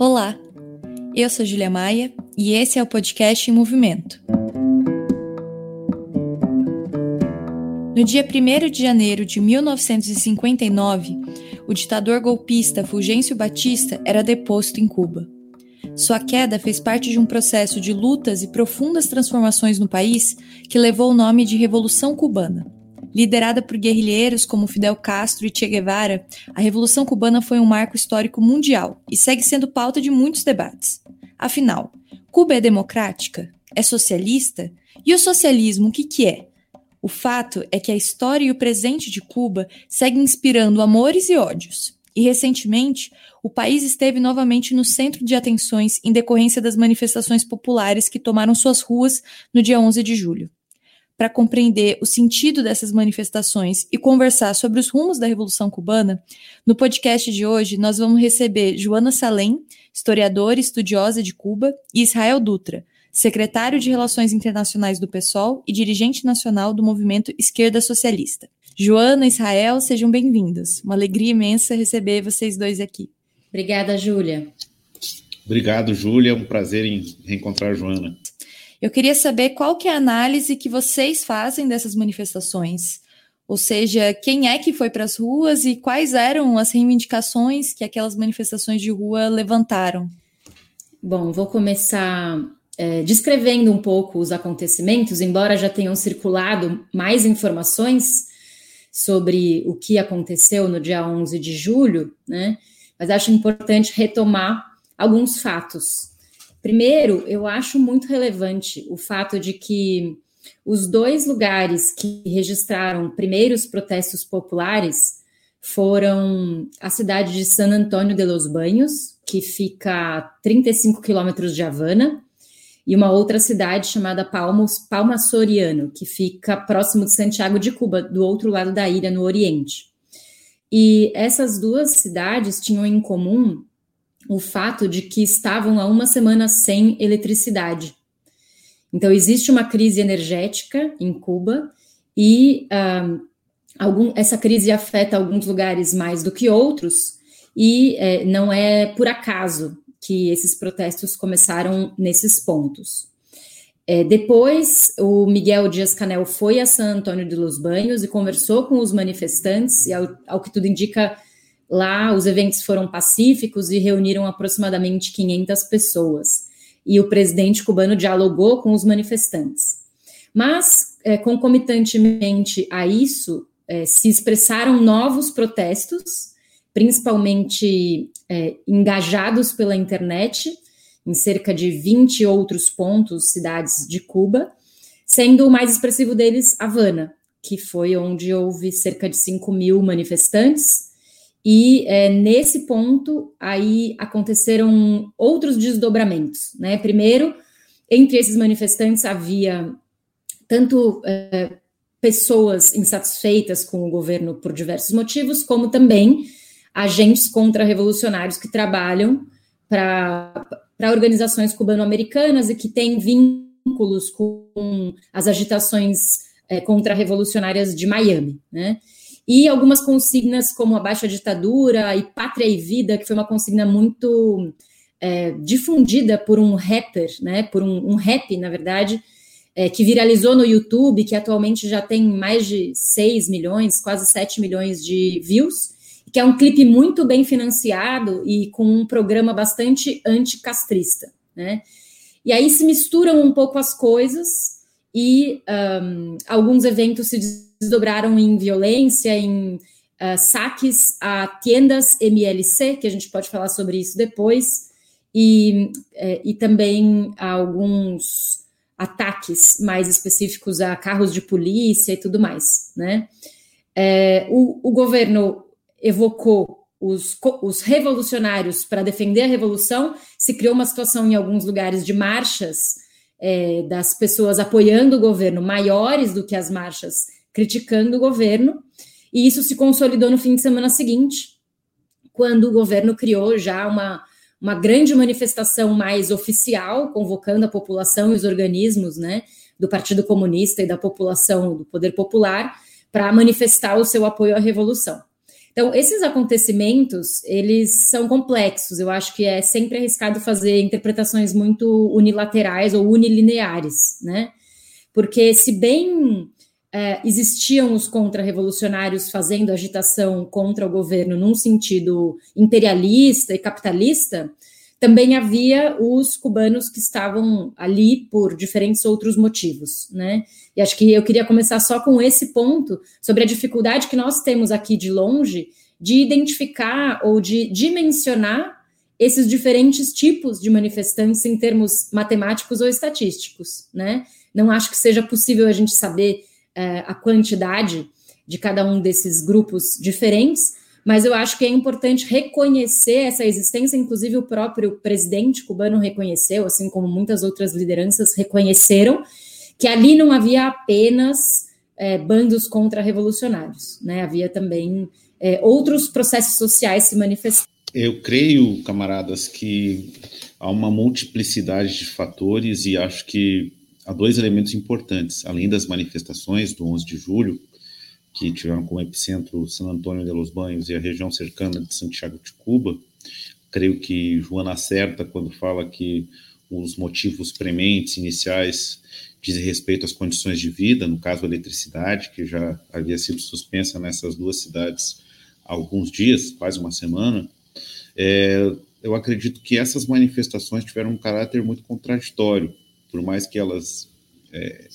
[0.00, 0.34] Olá,
[1.14, 4.18] eu sou Julia Maia e esse é o podcast em Movimento.
[7.94, 11.18] No dia 1 de janeiro de 1959,
[11.68, 15.28] o ditador golpista Fulgêncio Batista era deposto em Cuba.
[15.94, 20.34] Sua queda fez parte de um processo de lutas e profundas transformações no país
[20.66, 22.64] que levou o nome de Revolução Cubana.
[23.14, 26.24] Liderada por guerrilheiros como Fidel Castro e Che Guevara,
[26.54, 31.02] a Revolução Cubana foi um marco histórico mundial e segue sendo pauta de muitos debates.
[31.38, 31.92] Afinal,
[32.30, 33.52] Cuba é democrática?
[33.74, 34.72] É socialista?
[35.04, 36.48] E o socialismo, o que, que é?
[37.02, 41.36] O fato é que a história e o presente de Cuba seguem inspirando amores e
[41.36, 41.98] ódios.
[42.14, 43.10] E recentemente,
[43.42, 48.54] o país esteve novamente no centro de atenções em decorrência das manifestações populares que tomaram
[48.54, 49.22] suas ruas
[49.52, 50.50] no dia 11 de julho
[51.20, 56.24] para compreender o sentido dessas manifestações e conversar sobre os rumos da Revolução Cubana,
[56.66, 59.58] no podcast de hoje nós vamos receber Joana Salem,
[59.92, 65.74] historiadora e estudiosa de Cuba, e Israel Dutra, secretário de Relações Internacionais do PSOL e
[65.74, 68.48] dirigente nacional do movimento Esquerda Socialista.
[68.74, 70.82] Joana e Israel, sejam bem-vindos.
[70.82, 73.10] Uma alegria imensa receber vocês dois aqui.
[73.50, 74.48] Obrigada, Júlia.
[75.44, 76.30] Obrigado, Júlia.
[76.30, 78.16] É um prazer em reencontrar a Joana.
[78.80, 83.00] Eu queria saber qual que é a análise que vocês fazem dessas manifestações.
[83.46, 87.84] Ou seja, quem é que foi para as ruas e quais eram as reivindicações que
[87.84, 90.08] aquelas manifestações de rua levantaram?
[91.02, 92.40] Bom, vou começar
[92.78, 98.28] é, descrevendo um pouco os acontecimentos, embora já tenham circulado mais informações
[98.90, 102.56] sobre o que aconteceu no dia 11 de julho, né?
[102.98, 104.64] Mas acho importante retomar
[104.96, 106.09] alguns fatos.
[106.62, 110.18] Primeiro, eu acho muito relevante o fato de que
[110.64, 115.20] os dois lugares que registraram primeiros protestos populares
[115.60, 121.62] foram a cidade de San Antônio de los Banhos, que fica a 35 quilômetros de
[121.62, 122.22] Havana,
[122.86, 128.02] e uma outra cidade chamada Palmos, Palma Soriano, que fica próximo de Santiago de Cuba,
[128.02, 129.90] do outro lado da ilha, no Oriente.
[130.72, 133.64] E essas duas cidades tinham em comum
[134.30, 137.96] o fato de que estavam há uma semana sem eletricidade.
[138.92, 141.72] Então, existe uma crise energética em Cuba
[142.16, 143.20] e uh,
[143.76, 147.18] algum, essa crise afeta alguns lugares mais do que outros,
[147.56, 153.08] e é, não é por acaso que esses protestos começaram nesses pontos.
[153.84, 158.62] É, depois, o Miguel Dias Canel foi a San Antônio de los Banhos e conversou
[158.66, 161.16] com os manifestantes, e ao, ao que tudo indica,
[161.70, 166.48] Lá, os eventos foram pacíficos e reuniram aproximadamente 500 pessoas.
[166.84, 169.78] E o presidente cubano dialogou com os manifestantes.
[170.34, 176.30] Mas, é, concomitantemente a isso, é, se expressaram novos protestos,
[176.74, 180.50] principalmente é, engajados pela internet,
[181.06, 184.50] em cerca de 20 outros pontos, cidades de Cuba,
[185.06, 190.89] sendo o mais expressivo deles Havana, que foi onde houve cerca de 5 mil manifestantes,
[191.44, 196.50] e é, nesse ponto, aí aconteceram outros desdobramentos.
[196.58, 196.76] Né?
[196.76, 197.34] Primeiro,
[197.90, 199.74] entre esses manifestantes havia
[200.46, 201.52] tanto é,
[202.00, 206.26] pessoas insatisfeitas com o governo por diversos motivos, como também
[206.74, 209.26] agentes contra-revolucionários que trabalham
[209.68, 210.46] para
[210.80, 218.40] organizações cubano-americanas e que têm vínculos com as agitações é, contra-revolucionárias de Miami.
[218.52, 218.78] Né?
[219.32, 223.64] E algumas consignas como a baixa ditadura e pátria e vida, que foi uma consigna
[223.64, 224.52] muito
[225.00, 229.00] é, difundida por um rapper, né, por um, um rap, na verdade,
[229.54, 234.40] é, que viralizou no YouTube, que atualmente já tem mais de 6 milhões, quase 7
[234.40, 235.76] milhões de views,
[236.12, 241.62] que é um clipe muito bem financiado e com um programa bastante anticastrista, né?
[242.24, 244.59] E aí se misturam um pouco as coisas
[244.94, 245.42] e
[245.82, 247.18] um, alguns eventos se
[247.60, 253.78] desdobraram em violência, em uh, saques a tendas MLC, que a gente pode falar sobre
[253.78, 254.70] isso depois,
[255.14, 258.44] e, é, e também alguns
[258.78, 263.08] ataques mais específicos a carros de polícia e tudo mais, né?
[263.74, 265.44] É, o, o governo
[265.80, 271.84] evocou os, os revolucionários para defender a revolução, se criou uma situação em alguns lugares
[271.84, 272.76] de marchas
[273.20, 278.62] é, das pessoas apoiando o governo maiores do que as marchas criticando o governo,
[279.12, 281.40] e isso se consolidou no fim de semana seguinte,
[282.12, 284.02] quando o governo criou já uma,
[284.40, 289.22] uma grande manifestação mais oficial, convocando a população e os organismos né,
[289.58, 292.58] do Partido Comunista e da população, do Poder Popular,
[292.90, 295.00] para manifestar o seu apoio à revolução.
[295.52, 298.78] Então, esses acontecimentos, eles são complexos.
[298.78, 304.30] Eu acho que é sempre arriscado fazer interpretações muito unilaterais ou unilineares, né?
[304.92, 306.28] Porque se bem
[306.72, 314.30] é, existiam os contra-revolucionários fazendo agitação contra o governo num sentido imperialista e capitalista,
[314.80, 320.24] também havia os cubanos que estavam ali por diferentes outros motivos, né?
[320.56, 324.22] E acho que eu queria começar só com esse ponto sobre a dificuldade que nós
[324.22, 325.48] temos aqui de longe
[325.80, 328.60] de identificar ou de dimensionar
[328.98, 334.04] esses diferentes tipos de manifestantes em termos matemáticos ou estatísticos, né?
[334.34, 336.24] Não acho que seja possível a gente saber
[336.54, 337.88] é, a quantidade
[338.26, 340.54] de cada um desses grupos diferentes,
[340.84, 346.46] mas eu acho que é importante reconhecer essa existência, inclusive o próprio presidente cubano reconheceu,
[346.46, 349.02] assim como muitas outras lideranças reconheceram,
[349.58, 354.02] que ali não havia apenas é, bandos contra-revolucionários, né?
[354.02, 354.88] havia também
[355.20, 357.48] é, outros processos sociais se manifestando.
[357.74, 359.92] Eu creio, camaradas, que
[360.38, 363.52] há uma multiplicidade de fatores e acho que
[363.86, 367.40] há dois elementos importantes, além das manifestações do 11 de julho,
[368.20, 372.20] que tiveram como epicentro San Antônio de los Banhos e a região cercana de Santiago
[372.22, 372.78] de Cuba.
[373.50, 376.06] Creio que Joana acerta quando fala que
[376.50, 378.82] os motivos prementes iniciais
[379.22, 383.80] dizem respeito às condições de vida, no caso a eletricidade, que já havia sido suspensa
[383.80, 385.00] nessas duas cidades
[385.42, 387.26] há alguns dias, quase uma semana.
[387.96, 392.54] É, eu acredito que essas manifestações tiveram um caráter muito contraditório,
[392.90, 393.88] por mais que elas
[394.30, 394.68] é,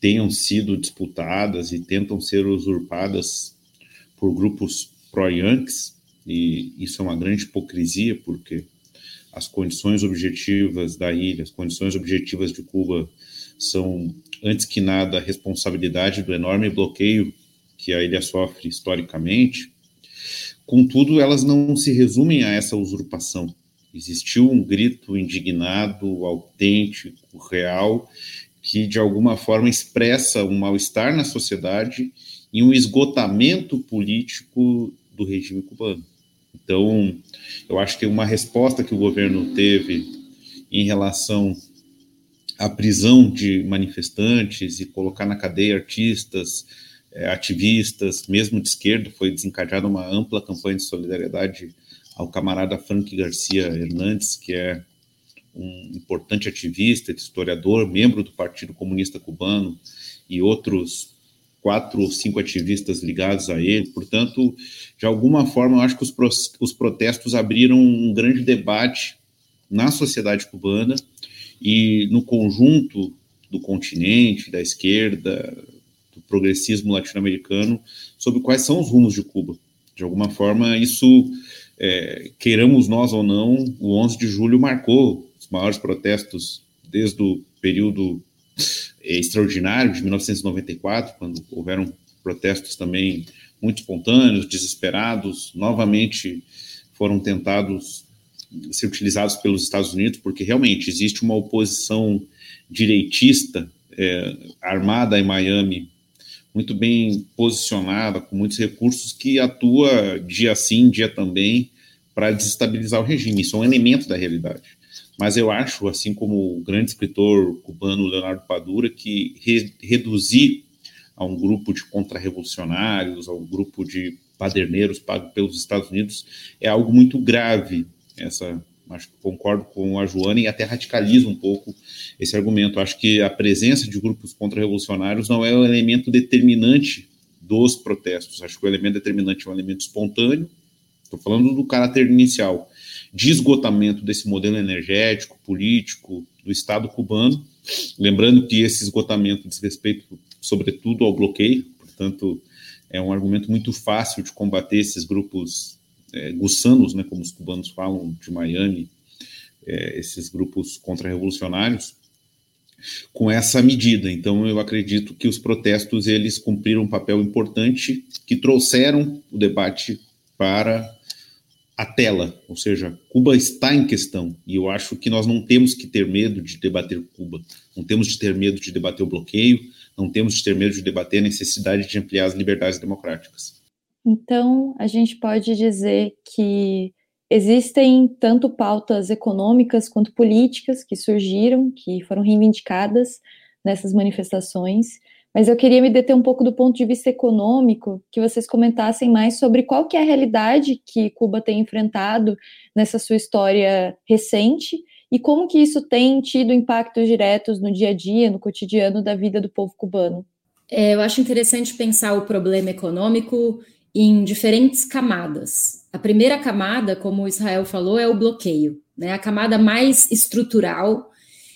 [0.00, 3.54] tenham sido disputadas e tentam ser usurpadas
[4.16, 5.94] por grupos pró-Yankees,
[6.26, 8.64] e isso é uma grande hipocrisia, porque
[9.32, 13.08] as condições objetivas da ilha, as condições objetivas de Cuba
[13.58, 17.32] são, antes que nada, a responsabilidade do enorme bloqueio
[17.76, 19.72] que a ilha sofre historicamente.
[20.66, 23.52] Contudo, elas não se resumem a essa usurpação.
[23.92, 28.08] Existiu um grito indignado, autêntico, real,
[28.62, 32.12] que de alguma forma expressa um mal-estar na sociedade
[32.52, 36.04] e um esgotamento político do regime cubano.
[36.54, 37.16] Então,
[37.68, 40.06] eu acho que uma resposta que o governo teve
[40.70, 41.56] em relação
[42.58, 46.66] à prisão de manifestantes e colocar na cadeia artistas,
[47.12, 51.74] eh, ativistas, mesmo de esquerda, foi desencadeada uma ampla campanha de solidariedade
[52.14, 54.82] ao camarada Frank Garcia Hernandes, que é
[55.54, 59.78] um importante ativista, historiador, membro do Partido Comunista Cubano
[60.28, 61.14] e outros
[61.60, 63.88] quatro ou cinco ativistas ligados a ele.
[63.88, 64.54] Portanto,
[64.98, 66.14] de alguma forma, eu acho que os,
[66.58, 69.16] os protestos abriram um grande debate
[69.70, 70.96] na sociedade cubana
[71.60, 73.12] e no conjunto
[73.50, 75.56] do continente, da esquerda,
[76.14, 77.80] do progressismo latino-americano,
[78.16, 79.56] sobre quais são os rumos de Cuba.
[79.94, 81.30] De alguma forma, isso,
[81.78, 88.22] é, queiramos nós ou não, o 11 de julho marcou maiores protestos desde o período
[89.02, 91.92] eh, extraordinário de 1994, quando houveram
[92.22, 93.26] protestos também
[93.60, 96.42] muito espontâneos, desesperados, novamente
[96.94, 98.04] foram tentados
[98.72, 102.20] ser utilizados pelos Estados Unidos, porque realmente existe uma oposição
[102.68, 105.88] direitista é, armada em Miami,
[106.52, 111.70] muito bem posicionada, com muitos recursos, que atua dia sim, dia também,
[112.14, 113.42] para desestabilizar o regime.
[113.42, 114.62] Isso é um elemento da realidade.
[115.20, 120.64] Mas eu acho, assim como o grande escritor cubano Leonardo Padura, que re reduzir
[121.14, 126.70] a um grupo de contra-revolucionários, a um grupo de paderneiros pagos pelos Estados Unidos, é
[126.70, 127.86] algo muito grave.
[128.16, 131.74] Essa, acho que concordo com a Joana e até radicaliza um pouco
[132.18, 132.80] esse argumento.
[132.80, 137.10] Acho que a presença de grupos contra-revolucionários não é o elemento determinante
[137.42, 138.40] dos protestos.
[138.42, 140.48] Acho que o elemento determinante é um elemento espontâneo.
[141.04, 142.69] Estou falando do caráter inicial
[143.12, 147.44] de esgotamento desse modelo energético, político do Estado cubano.
[147.98, 152.40] Lembrando que esse esgotamento diz respeito, sobretudo, ao bloqueio, portanto,
[152.88, 155.78] é um argumento muito fácil de combater esses grupos
[156.12, 158.88] é, gussanos, né, como os cubanos falam, de Miami,
[159.66, 161.94] é, esses grupos contra-revolucionários,
[163.12, 164.10] com essa medida.
[164.10, 170.00] Então, eu acredito que os protestos eles cumpriram um papel importante que trouxeram o debate
[170.38, 170.90] para
[171.80, 174.36] a tela, ou seja, Cuba está em questão.
[174.46, 177.40] E eu acho que nós não temos que ter medo de debater Cuba,
[177.74, 179.58] não temos de ter medo de debater o bloqueio,
[179.96, 183.62] não temos de ter medo de debater a necessidade de ampliar as liberdades democráticas.
[184.04, 186.92] Então, a gente pode dizer que
[187.30, 193.20] existem tanto pautas econômicas quanto políticas que surgiram, que foram reivindicadas
[193.64, 195.00] nessas manifestações,
[195.34, 199.10] Mas eu queria me deter um pouco do ponto de vista econômico, que vocês comentassem
[199.10, 202.36] mais sobre qual que é a realidade que Cuba tem enfrentado
[202.74, 204.76] nessa sua história recente
[205.10, 209.14] e como que isso tem tido impactos diretos no dia a dia, no cotidiano da
[209.14, 210.24] vida do povo cubano.
[210.70, 213.60] É, eu acho interessante pensar o problema econômico
[213.94, 215.84] em diferentes camadas.
[215.92, 219.12] A primeira camada, como o Israel falou, é o bloqueio, né?
[219.12, 221.09] A camada mais estrutural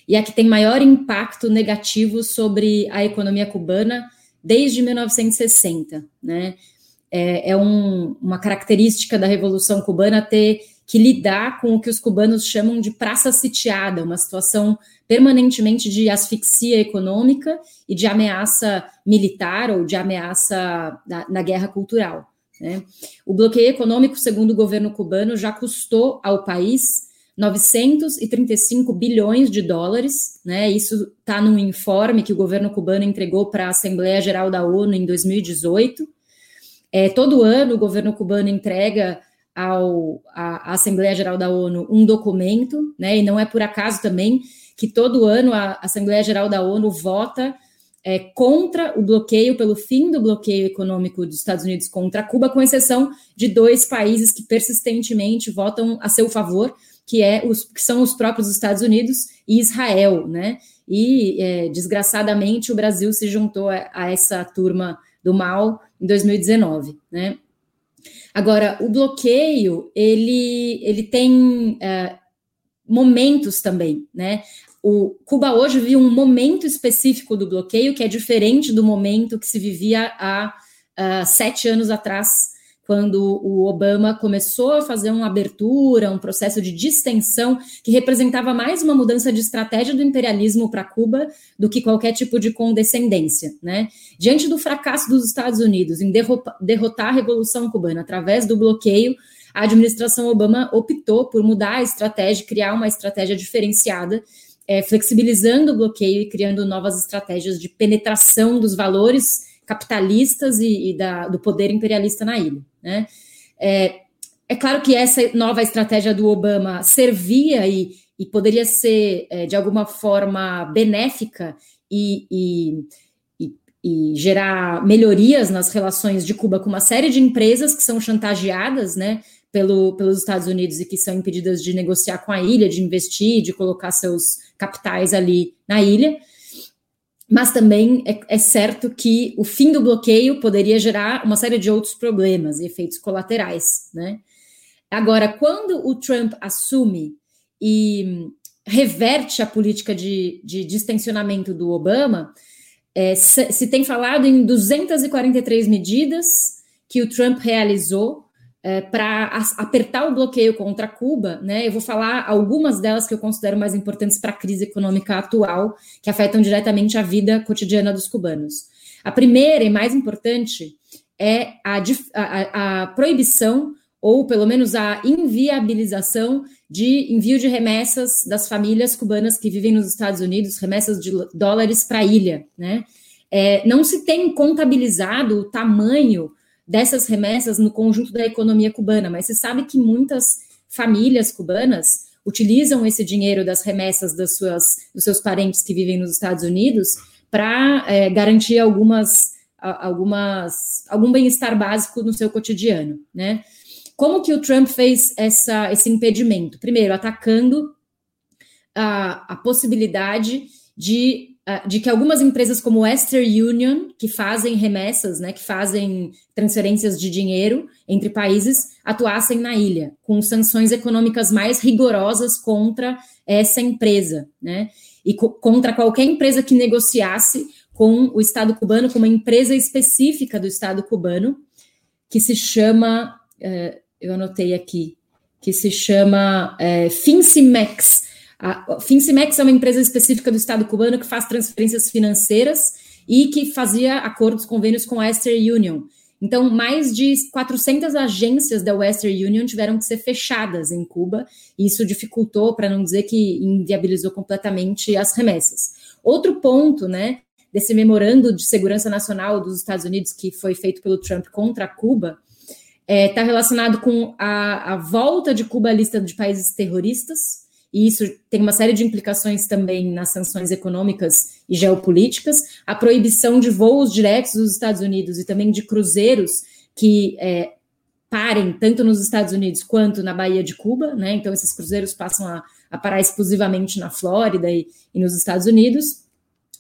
[0.07, 4.09] e a que tem maior impacto negativo sobre a economia cubana
[4.43, 6.55] desde 1960, né?
[7.11, 12.01] É, é um, uma característica da Revolução Cubana ter que lidar com o que os
[12.01, 17.59] cubanos chamam de praça sitiada, uma situação permanentemente de asfixia econômica
[17.89, 22.27] e de ameaça militar ou de ameaça na, na guerra cultural.
[22.61, 22.83] Né?
[23.25, 30.41] O bloqueio econômico, segundo o governo cubano, já custou ao país 935 bilhões de dólares,
[30.45, 30.71] né?
[30.71, 34.95] Isso está num informe que o governo cubano entregou para a Assembleia Geral da ONU
[34.95, 36.07] em 2018.
[36.93, 39.21] É, todo ano o governo cubano entrega
[39.55, 43.19] ao, à, Assembleia Geral da ONU um documento, né?
[43.19, 44.43] E não é por acaso também
[44.77, 47.55] que todo ano a Assembleia Geral da ONU vota
[48.05, 52.61] é, contra o bloqueio, pelo fim do bloqueio econômico dos Estados Unidos contra Cuba, com
[52.61, 56.75] exceção de dois países que persistentemente votam a seu favor,
[57.07, 60.59] que, é os, que são os próprios Estados Unidos e Israel, né?
[60.89, 66.99] E, é, desgraçadamente, o Brasil se juntou a, a, essa turma do mal em 2019,
[67.11, 67.39] né?
[68.33, 72.19] Agora, o bloqueio, ele, ele tem é,
[72.87, 74.43] momentos também, né?
[74.83, 79.47] O Cuba hoje vive um momento específico do bloqueio que é diferente do momento que
[79.47, 80.53] se vivia há
[80.99, 82.29] uh, sete anos atrás,
[82.87, 88.83] quando o Obama começou a fazer uma abertura, um processo de distensão que representava mais
[88.83, 93.89] uma mudança de estratégia do imperialismo para Cuba do que qualquer tipo de condescendência, né?
[94.19, 99.15] Diante do fracasso dos Estados Unidos em derrotar a Revolução Cubana através do bloqueio,
[99.55, 104.23] a administração Obama optou por mudar a estratégia, criar uma estratégia diferenciada,
[104.67, 110.97] é, flexibilizando o bloqueio e criando novas estratégias de penetração dos valores capitalistas e, e
[110.97, 112.61] da, do poder imperialista na ilha.
[112.85, 113.07] Né?
[113.59, 114.03] É,
[114.47, 119.57] é claro que essa nova estratégia do Obama servia e, e poderia ser, é, de
[119.57, 121.57] alguma forma, benéfica
[121.91, 123.49] e, e,
[123.83, 128.97] e, gerar melhorias nas relações de Cuba com uma série de empresas que são chantageadas
[128.97, 132.83] né, pelo, pelos Estados Unidos e que são impedidas de negociar com a ilha, de
[132.83, 136.19] investir, de colocar seus capitais ali na ilha
[137.29, 141.71] mas também é, é, certo que o fim do bloqueio poderia gerar uma série de
[141.71, 144.21] outros problemas e efeitos colaterais, né?
[144.91, 147.17] Agora, quando o Trump assume
[147.61, 148.31] e
[148.67, 152.33] reverte a política de, de distensionamento do Obama,
[152.95, 158.24] é, se, se tem falado em 243 medidas que o Trump realizou
[158.65, 159.27] é, para
[159.59, 161.67] apertar o bloqueio contra Cuba, né?
[161.67, 165.77] Eu vou falar algumas delas que eu considero mais importantes para a crise econômica atual,
[166.01, 168.65] que afetam diretamente a vida cotidiana dos cubanos.
[169.05, 170.77] A primeira e mais importante
[171.19, 171.83] é a,
[172.15, 179.37] a, a proibição, ou pelo menos a inviabilização de envio de remessas das famílias cubanas
[179.37, 182.85] que vivem nos Estados Unidos, remessas de dólares para a ilha, né?
[183.31, 186.31] É, não se tem contabilizado o tamanho
[186.67, 192.87] dessas remessas no conjunto da economia cubana, mas você sabe que muitas famílias cubanas utilizam
[192.87, 196.89] esse dinheiro das remessas das suas, dos seus parentes que vivem nos Estados Unidos
[197.31, 203.45] para é, garantir algumas, algumas, algum bem-estar básico no seu cotidiano, né?
[203.97, 206.59] Como que o Trump fez essa, esse impedimento?
[206.59, 207.75] Primeiro, atacando
[208.75, 211.34] a, a possibilidade de
[211.67, 217.11] de que algumas empresas como Western Union, que fazem remessas, né, que fazem transferências de
[217.11, 222.97] dinheiro entre países, atuassem na ilha, com sanções econômicas mais rigorosas contra
[223.27, 224.71] essa empresa, né,
[225.05, 230.41] e co contra qualquer empresa que negociasse com o Estado cubano, com uma empresa específica
[230.41, 231.37] do Estado cubano,
[232.09, 234.97] que se chama, uh, eu anotei aqui,
[235.43, 238.14] que se chama uh, Fincimex,
[238.45, 242.75] a Fincimex é uma empresa específica do Estado cubano que faz transferências financeiras
[243.09, 245.83] e que fazia acordos, convênios com a Western Union.
[246.21, 251.27] Então, mais de 400 agências da Western Union tiveram que ser fechadas em Cuba,
[251.59, 255.97] e isso dificultou, para não dizer que inviabilizou completamente as remessas.
[256.03, 257.21] Outro ponto, né,
[257.51, 262.19] desse memorando de segurança nacional dos Estados Unidos que foi feito pelo Trump contra Cuba,
[262.83, 267.44] está é, tá relacionado com a, a volta de Cuba à lista de países terroristas,
[267.75, 273.41] e isso tem uma série de implicações também nas sanções econômicas e geopolíticas, a proibição
[273.41, 276.31] de voos diretos dos Estados Unidos e também de cruzeiros
[276.77, 277.55] que é,
[278.09, 281.15] parem tanto nos Estados Unidos quanto na Baía de Cuba, né?
[281.15, 286.05] Então, esses cruzeiros passam a, a parar exclusivamente na Flórida e, e, nos Estados Unidos.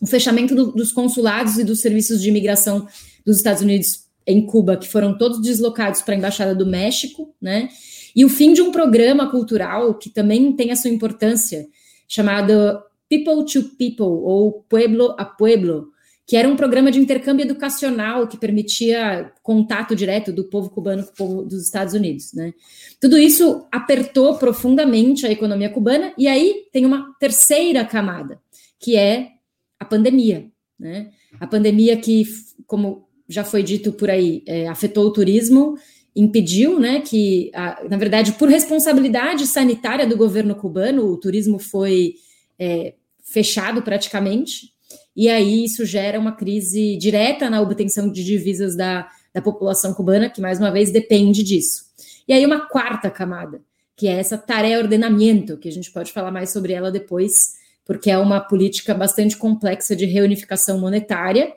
[0.00, 2.88] O fechamento do, dos consulados e dos serviços de imigração
[3.24, 7.68] dos Estados Unidos em Cuba, que foram todos deslocados para a Embaixada do México, né?
[8.14, 11.66] E o fim de um programa cultural que também tem a sua importância,
[12.06, 15.88] chamado People to People, ou Pueblo a Pueblo,
[16.26, 21.10] que era um programa de intercâmbio educacional que permitia contato direto do povo cubano com
[21.10, 22.54] o povo dos Estados Unidos, né?
[23.00, 28.40] Tudo isso apertou profundamente a economia cubana, e aí tem uma terceira camada,
[28.80, 29.32] que é
[29.78, 31.10] a pandemia, né?
[31.38, 32.24] A pandemia que,
[32.66, 35.76] como já foi dito por aí, é, afetou o turismo,
[36.14, 42.14] impediu, né, que, a, na verdade, por responsabilidade sanitária do governo cubano, o turismo foi
[42.58, 44.72] é, fechado praticamente,
[45.16, 50.30] e aí isso gera uma crise direta na obtenção de divisas da, da população cubana,
[50.30, 51.84] que mais uma vez depende disso.
[52.26, 53.60] E aí uma quarta camada,
[53.96, 57.54] que é essa tarefa ordenamento, que a gente pode falar mais sobre ela depois,
[57.84, 61.52] porque é uma política bastante complexa de reunificação monetária,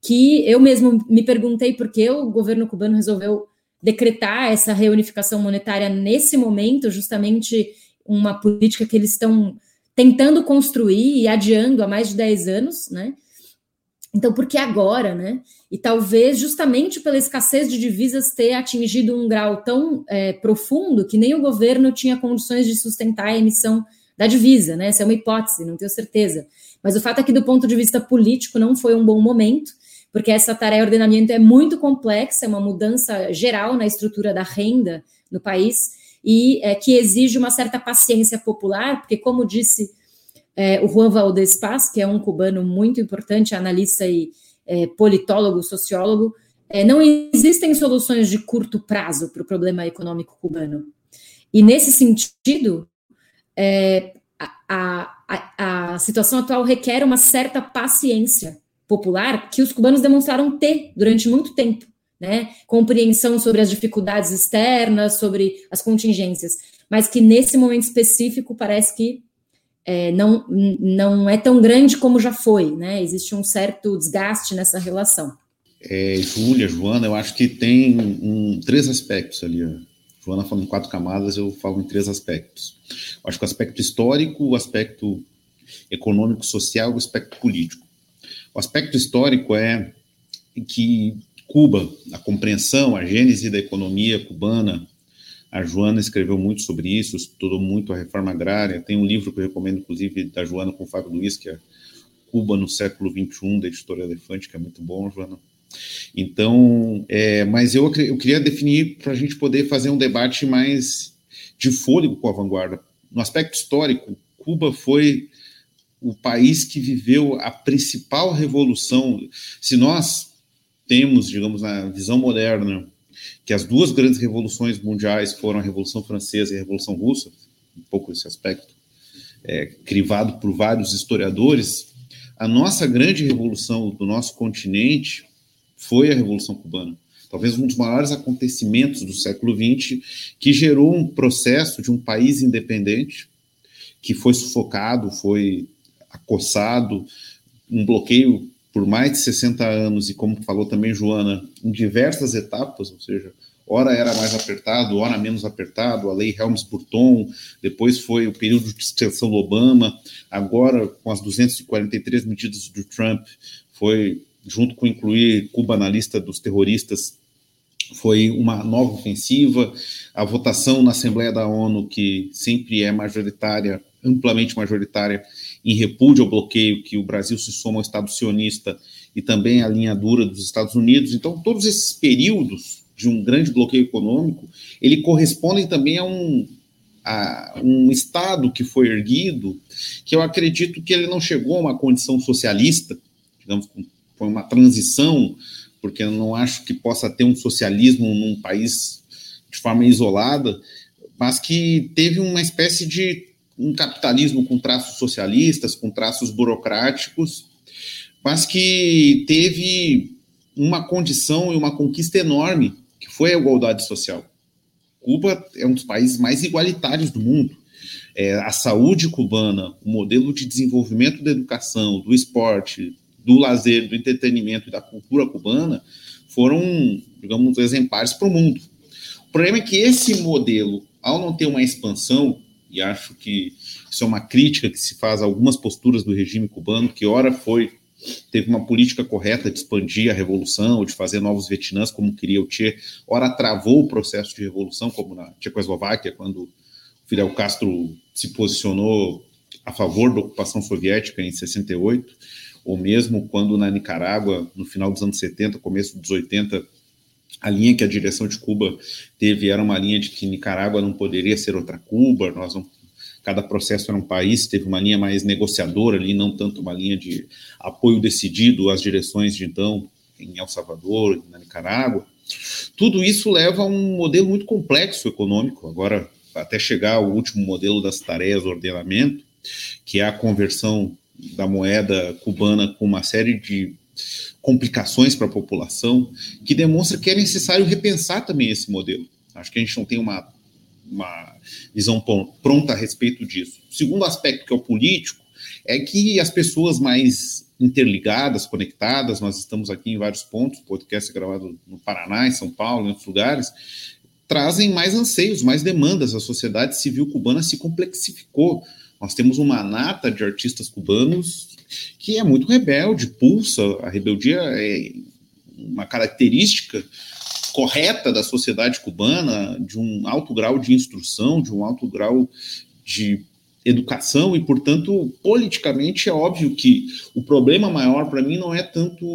[0.00, 3.48] que eu mesmo me perguntei por que o governo cubano resolveu
[3.84, 7.70] decretar essa reunificação monetária nesse momento, justamente
[8.02, 9.58] uma política que eles estão
[9.94, 13.12] tentando construir e adiando há mais de 10 anos, né?
[14.14, 15.42] Então, por que agora, né?
[15.70, 21.18] E talvez justamente pela escassez de divisas ter atingido um grau tão é, profundo que
[21.18, 23.84] nem o governo tinha condições de sustentar a emissão
[24.16, 24.86] da divisa, né?
[24.86, 26.46] Essa é uma hipótese, não tenho certeza.
[26.82, 29.72] Mas o fato é que, do ponto de vista político, não foi um bom momento,
[30.14, 34.44] porque essa tarefa de ordenamento é muito complexa, é uma mudança geral na estrutura da
[34.44, 35.90] renda no país,
[36.24, 39.90] e é, que exige uma certa paciência popular, porque, como disse
[40.54, 44.30] é, o Juan Valdez Paz, que é um cubano muito importante, analista e
[44.64, 46.32] é, politólogo, sociólogo,
[46.68, 50.84] é, não existem soluções de curto prazo para o problema econômico cubano.
[51.52, 52.88] E, nesse sentido,
[53.56, 60.58] é, a, a, a situação atual requer uma certa paciência popular que os cubanos demonstraram
[60.58, 61.86] ter durante muito tempo
[62.24, 62.50] né?
[62.66, 66.54] Compreensão sobre as dificuldades externas, sobre as contingências,
[66.88, 69.22] mas que nesse momento específico parece que
[69.86, 73.02] é, não, não é tão grande como já foi, né?
[73.02, 75.36] Existe um certo desgaste nessa relação.
[75.82, 79.60] É, Júlia, Joana, eu acho que tem um, três aspectos ali.
[80.24, 82.78] Joana falando em quatro camadas, eu falo em três aspectos.
[83.22, 85.22] Eu acho que o aspecto histórico, o aspecto
[85.90, 87.83] econômico, social e o aspecto político.
[88.54, 89.92] O aspecto histórico é
[90.68, 91.16] que
[91.48, 94.86] Cuba, a compreensão, a gênese da economia cubana.
[95.50, 98.80] A Joana escreveu muito sobre isso, estudou muito a reforma agrária.
[98.80, 101.58] Tem um livro que eu recomendo, inclusive, da Joana com o Fábio Luiz, que é
[102.30, 105.36] Cuba no século XXI, da editora Elefante, que é muito bom, Joana.
[106.16, 111.14] Então, é, mas eu, eu queria definir para a gente poder fazer um debate mais
[111.58, 112.80] de fôlego com a vanguarda.
[113.10, 115.28] No aspecto histórico, Cuba foi
[116.04, 119.18] o país que viveu a principal revolução.
[119.58, 120.34] Se nós
[120.86, 122.86] temos, digamos, na visão moderna,
[123.46, 127.30] que as duas grandes revoluções mundiais foram a Revolução Francesa e a Revolução Russa,
[127.74, 128.74] um pouco esse aspecto
[129.42, 131.94] é, crivado por vários historiadores,
[132.36, 135.24] a nossa grande revolução do nosso continente
[135.74, 136.98] foi a Revolução Cubana.
[137.30, 140.00] Talvez um dos maiores acontecimentos do século XX,
[140.38, 143.26] que gerou um processo de um país independente
[144.02, 145.66] que foi sufocado, foi
[146.14, 147.06] acossado,
[147.70, 152.90] um bloqueio por mais de 60 anos, e como falou também Joana, em diversas etapas,
[152.90, 153.32] ou seja,
[153.66, 157.30] ora era mais apertado, ora menos apertado, a lei Helms-Burton,
[157.62, 159.96] depois foi o período de extensão do Obama,
[160.28, 163.24] agora com as 243 medidas do Trump,
[163.72, 167.16] foi, junto com incluir Cuba na lista dos terroristas,
[167.94, 169.72] foi uma nova ofensiva,
[170.12, 175.22] a votação na Assembleia da ONU, que sempre é majoritária, amplamente majoritária,
[175.64, 178.78] em repúdio ao bloqueio que o Brasil se soma ao Estado sionista
[179.16, 181.14] e também à linha dura dos Estados Unidos.
[181.14, 184.48] Então, todos esses períodos de um grande bloqueio econômico,
[184.80, 186.46] ele correspondem também a um,
[187.04, 189.60] a um Estado que foi erguido,
[190.04, 192.96] que eu acredito que ele não chegou a uma condição socialista,
[193.40, 193.68] digamos,
[194.16, 195.34] foi uma transição,
[195.80, 199.02] porque eu não acho que possa ter um socialismo num país
[199.50, 200.60] de forma isolada,
[201.18, 207.46] mas que teve uma espécie de um capitalismo com traços socialistas, com traços burocráticos,
[208.24, 210.16] mas que teve
[210.56, 214.24] uma condição e uma conquista enorme, que foi a igualdade social.
[215.00, 217.56] Cuba é um dos países mais igualitários do mundo.
[218.14, 223.94] é, a saúde cubana, o modelo de desenvolvimento da educação, do esporte, do lazer, do
[223.94, 225.82] entretenimento e da cultura cubana
[226.28, 226.60] foram,
[227.20, 228.60] digamos, exemplares para o mundo.
[229.28, 232.40] O problema é que esse modelo, ao não ter uma expansão,
[232.74, 233.54] e acho que
[233.88, 237.32] isso é uma crítica que se faz a algumas posturas do regime cubano, que ora
[237.32, 237.72] foi
[238.30, 242.50] teve uma política correta de expandir a revolução, de fazer novos Vietnãs como queria o
[242.50, 246.48] Che, ora travou o processo de revolução, como na Tchecoslováquia, quando
[247.06, 249.24] Fidel Castro se posicionou
[249.64, 252.14] a favor da ocupação soviética em 68,
[252.64, 256.66] ou mesmo quando na Nicarágua, no final dos anos 70, começo dos 80,
[257.44, 258.74] a linha que a direção de Cuba
[259.18, 262.66] teve era uma linha de que Nicarágua não poderia ser outra Cuba, nós não,
[263.22, 266.96] cada processo era um país, teve uma linha mais negociadora ali, não tanto uma linha
[266.96, 267.26] de
[267.60, 269.86] apoio decidido às direções de então
[270.18, 272.06] em El Salvador, na Nicarágua.
[272.78, 277.82] Tudo isso leva a um modelo muito complexo econômico, agora até chegar ao último modelo
[277.82, 279.22] das tarefas ordenamento,
[279.84, 280.96] que é a conversão
[281.36, 283.74] da moeda cubana com uma série de
[284.40, 286.10] complicações para a população,
[286.44, 289.06] que demonstra que é necessário repensar também esse modelo.
[289.34, 290.28] Acho que a gente não tem uma,
[290.90, 291.36] uma
[291.74, 292.02] visão
[292.42, 293.60] pronta a respeito disso.
[293.70, 295.22] O segundo aspecto, que é o político,
[295.66, 301.10] é que as pessoas mais interligadas, conectadas, nós estamos aqui em vários pontos, o podcast
[301.10, 303.52] é gravado no Paraná, em São Paulo, em outros lugares,
[304.26, 306.14] trazem mais anseios, mais demandas.
[306.14, 308.62] A sociedade civil cubana se complexificou.
[309.00, 311.53] Nós temos uma nata de artistas cubanos
[311.98, 313.62] que é muito rebelde, pulsa.
[313.82, 314.92] A rebeldia é
[315.56, 316.84] uma característica
[317.52, 322.28] correta da sociedade cubana, de um alto grau de instrução, de um alto grau
[322.84, 323.22] de
[323.64, 329.06] educação, e, portanto, politicamente é óbvio que o problema maior para mim não é tanto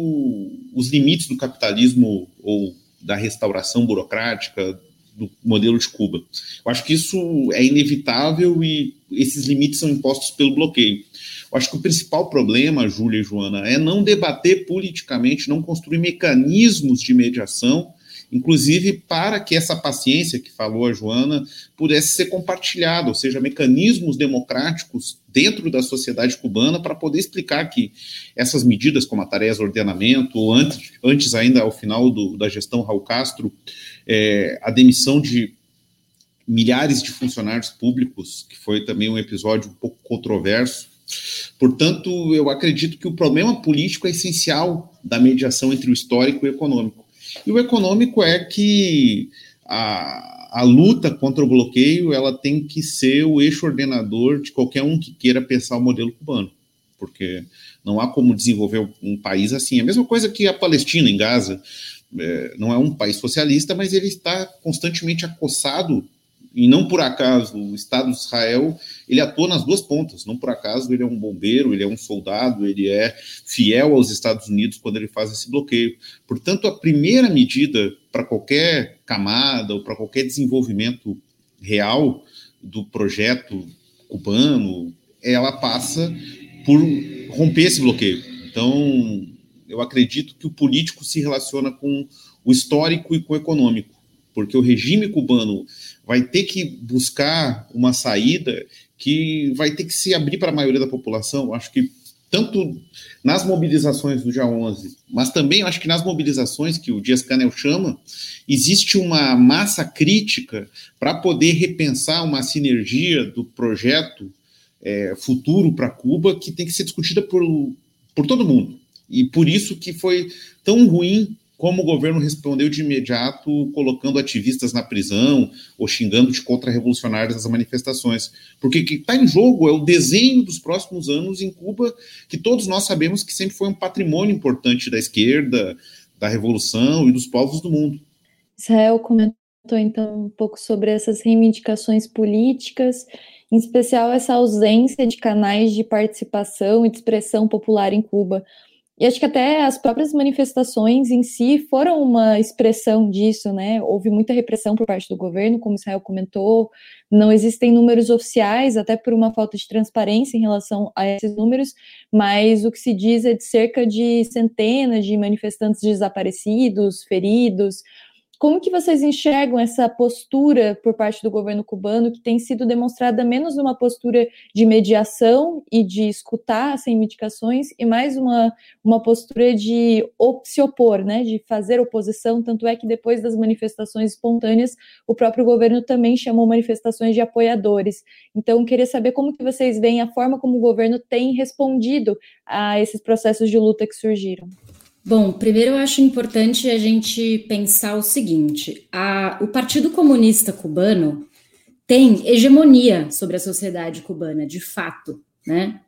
[0.74, 4.78] os limites do capitalismo ou da restauração burocrática,
[5.16, 6.18] do modelo de Cuba.
[6.18, 7.18] Eu acho que isso
[7.52, 11.04] é inevitável e esses limites são impostos pelo bloqueio.
[11.50, 15.98] Eu acho que o principal problema, Júlia e Joana, é não debater politicamente, não construir
[15.98, 17.92] mecanismos de mediação,
[18.32, 21.42] inclusive para que essa paciência que falou a Joana
[21.76, 27.92] pudesse ser compartilhada, ou seja, mecanismos democráticos dentro da sociedade cubana para poder explicar que
[28.36, 32.48] essas medidas, como a tarefa de ordenamento, ou antes, antes ainda ao final do, da
[32.48, 33.52] gestão Raul Castro,
[34.06, 35.54] é, a demissão de
[36.46, 40.89] milhares de funcionários públicos, que foi também um episódio um pouco controverso.
[41.58, 46.50] Portanto, eu acredito que o problema político é essencial da mediação entre o histórico e
[46.50, 47.04] o econômico.
[47.46, 49.30] E o econômico é que
[49.64, 54.82] a, a luta contra o bloqueio ela tem que ser o eixo ordenador de qualquer
[54.82, 56.50] um que queira pensar o modelo cubano,
[56.98, 57.44] porque
[57.84, 59.80] não há como desenvolver um país assim.
[59.80, 61.62] A mesma coisa que a Palestina em Gaza
[62.18, 66.04] é, não é um país socialista, mas ele está constantemente acossado
[66.54, 70.24] e não por acaso o Estado de Israel ele atua nas duas pontas.
[70.24, 73.14] Não por acaso ele é um bombeiro, ele é um soldado, ele é
[73.46, 75.96] fiel aos Estados Unidos quando ele faz esse bloqueio.
[76.26, 81.16] Portanto, a primeira medida para qualquer camada ou para qualquer desenvolvimento
[81.60, 82.24] real
[82.62, 83.66] do projeto
[84.08, 86.12] cubano, ela passa
[86.64, 86.80] por
[87.30, 88.22] romper esse bloqueio.
[88.46, 89.26] Então,
[89.68, 92.06] eu acredito que o político se relaciona com
[92.44, 93.94] o histórico e com o econômico,
[94.34, 95.66] porque o regime cubano
[96.06, 98.64] vai ter que buscar uma saída
[98.96, 101.54] que vai ter que se abrir para a maioria da população.
[101.54, 101.90] Acho que
[102.30, 102.80] tanto
[103.24, 107.50] nas mobilizações do dia 11, mas também acho que nas mobilizações que o Dias Canel
[107.50, 107.98] chama,
[108.48, 114.32] existe uma massa crítica para poder repensar uma sinergia do projeto
[114.80, 117.42] é, futuro para Cuba que tem que ser discutida por,
[118.14, 118.78] por todo mundo.
[119.08, 120.30] E por isso que foi
[120.62, 126.40] tão ruim como o governo respondeu de imediato, colocando ativistas na prisão ou xingando de
[126.40, 128.32] contra-revolucionários nas manifestações.
[128.58, 131.94] Porque o que está em jogo é o desenho dos próximos anos em Cuba,
[132.30, 135.76] que todos nós sabemos que sempre foi um patrimônio importante da esquerda,
[136.18, 138.00] da revolução e dos povos do mundo.
[138.58, 139.34] Israel comentou
[139.72, 143.04] então um pouco sobre essas reivindicações políticas,
[143.52, 148.42] em especial essa ausência de canais de participação e de expressão popular em Cuba.
[149.00, 153.82] E acho que até as próprias manifestações em si foram uma expressão disso, né?
[153.82, 156.68] Houve muita repressão por parte do governo, como Israel comentou,
[157.10, 161.72] não existem números oficiais, até por uma falta de transparência em relação a esses números,
[162.12, 167.82] mas o que se diz é de cerca de centenas de manifestantes desaparecidos, feridos,
[168.40, 173.22] como que vocês enxergam essa postura por parte do governo cubano, que tem sido demonstrada
[173.22, 178.50] menos uma postura de mediação e de escutar sem medicações, e mais uma,
[178.82, 180.08] uma postura de
[180.42, 184.74] se opor, né, de fazer oposição, tanto é que depois das manifestações espontâneas,
[185.06, 188.02] o próprio governo também chamou manifestações de apoiadores.
[188.34, 192.80] Então, queria saber como que vocês veem a forma como o governo tem respondido a
[192.80, 194.48] esses processos de luta que surgiram.
[195.04, 201.26] Bom, primeiro eu acho importante a gente pensar o seguinte: a, o Partido Comunista Cubano
[201.86, 205.80] tem hegemonia sobre a sociedade cubana, de fato, né?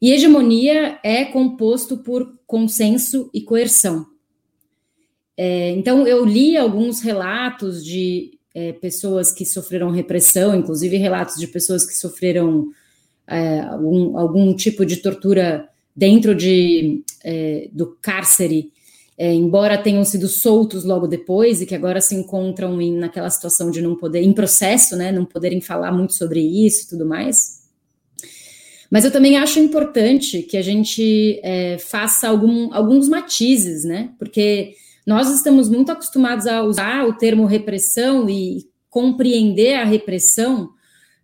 [0.00, 4.06] E hegemonia é composto por consenso e coerção.
[5.36, 11.46] É, então, eu li alguns relatos de é, pessoas que sofreram repressão, inclusive relatos de
[11.46, 12.68] pessoas que sofreram
[13.26, 18.70] é, algum, algum tipo de tortura dentro de, é, do cárcere,
[19.18, 23.70] é, embora tenham sido soltos logo depois e que agora se encontram em, naquela situação
[23.70, 27.64] de não poder, em processo, né, não poderem falar muito sobre isso e tudo mais.
[28.90, 34.74] Mas eu também acho importante que a gente é, faça algum, alguns matizes, né, porque
[35.06, 40.70] nós estamos muito acostumados a usar o termo repressão e compreender a repressão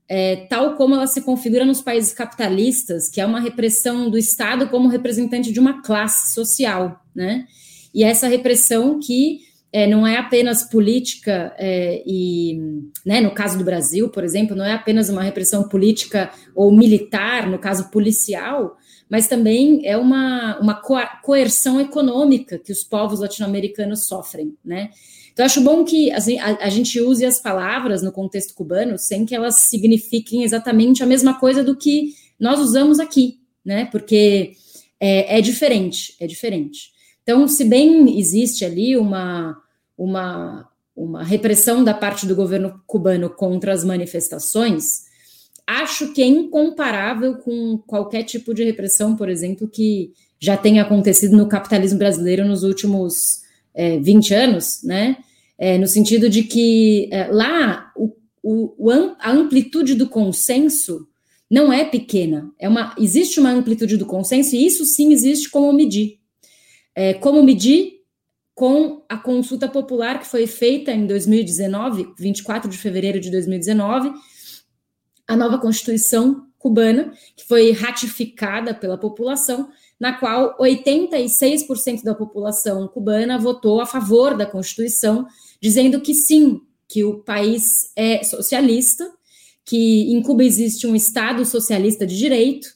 [0.08, 4.68] é, tal como ela se configura nos países capitalistas, que é uma repressão do Estado
[4.68, 7.46] como representante de uma classe social, né?
[7.94, 9.40] E essa repressão que
[9.72, 12.60] é, não é apenas política é, e,
[13.06, 17.48] né, no caso do Brasil, por exemplo, não é apenas uma repressão política ou militar,
[17.48, 18.76] no caso policial,
[19.08, 20.74] mas também é uma, uma
[21.22, 24.90] coerção econômica que os povos latino-americanos sofrem, né?
[25.32, 29.24] Então, acho bom que assim, a, a, gente use as palavras no contexto cubano sem
[29.24, 33.86] que elas signifiquem exatamente a mesma coisa do que nós usamos aqui, né?
[33.86, 34.52] Porque
[35.00, 36.92] é, é diferente, é diferente.
[37.22, 39.56] Então, se bem existe ali uma,
[39.96, 45.04] uma, uma repressão da parte do governo cubano contra as manifestações,
[45.66, 51.36] acho que é incomparável com qualquer tipo de repressão, por exemplo, que já tenha acontecido
[51.36, 53.41] no capitalismo brasileiro nos últimos
[53.74, 55.16] é, 20 anos, né?
[55.58, 58.74] É, no sentido de que é, lá o, o,
[59.18, 61.06] a amplitude do consenso
[61.50, 65.72] não é pequena, é uma, existe uma amplitude do consenso e isso sim existe como
[65.72, 66.18] medir.
[66.94, 68.00] É, como medir
[68.54, 74.12] com a consulta popular que foi feita em 2019, 24 de fevereiro de 2019,
[75.26, 83.38] a nova Constituição cubana, que foi ratificada pela população, na qual 86% da população cubana
[83.38, 85.26] votou a favor da Constituição,
[85.60, 89.08] dizendo que sim, que o país é socialista,
[89.64, 92.68] que em Cuba existe um Estado socialista de direito.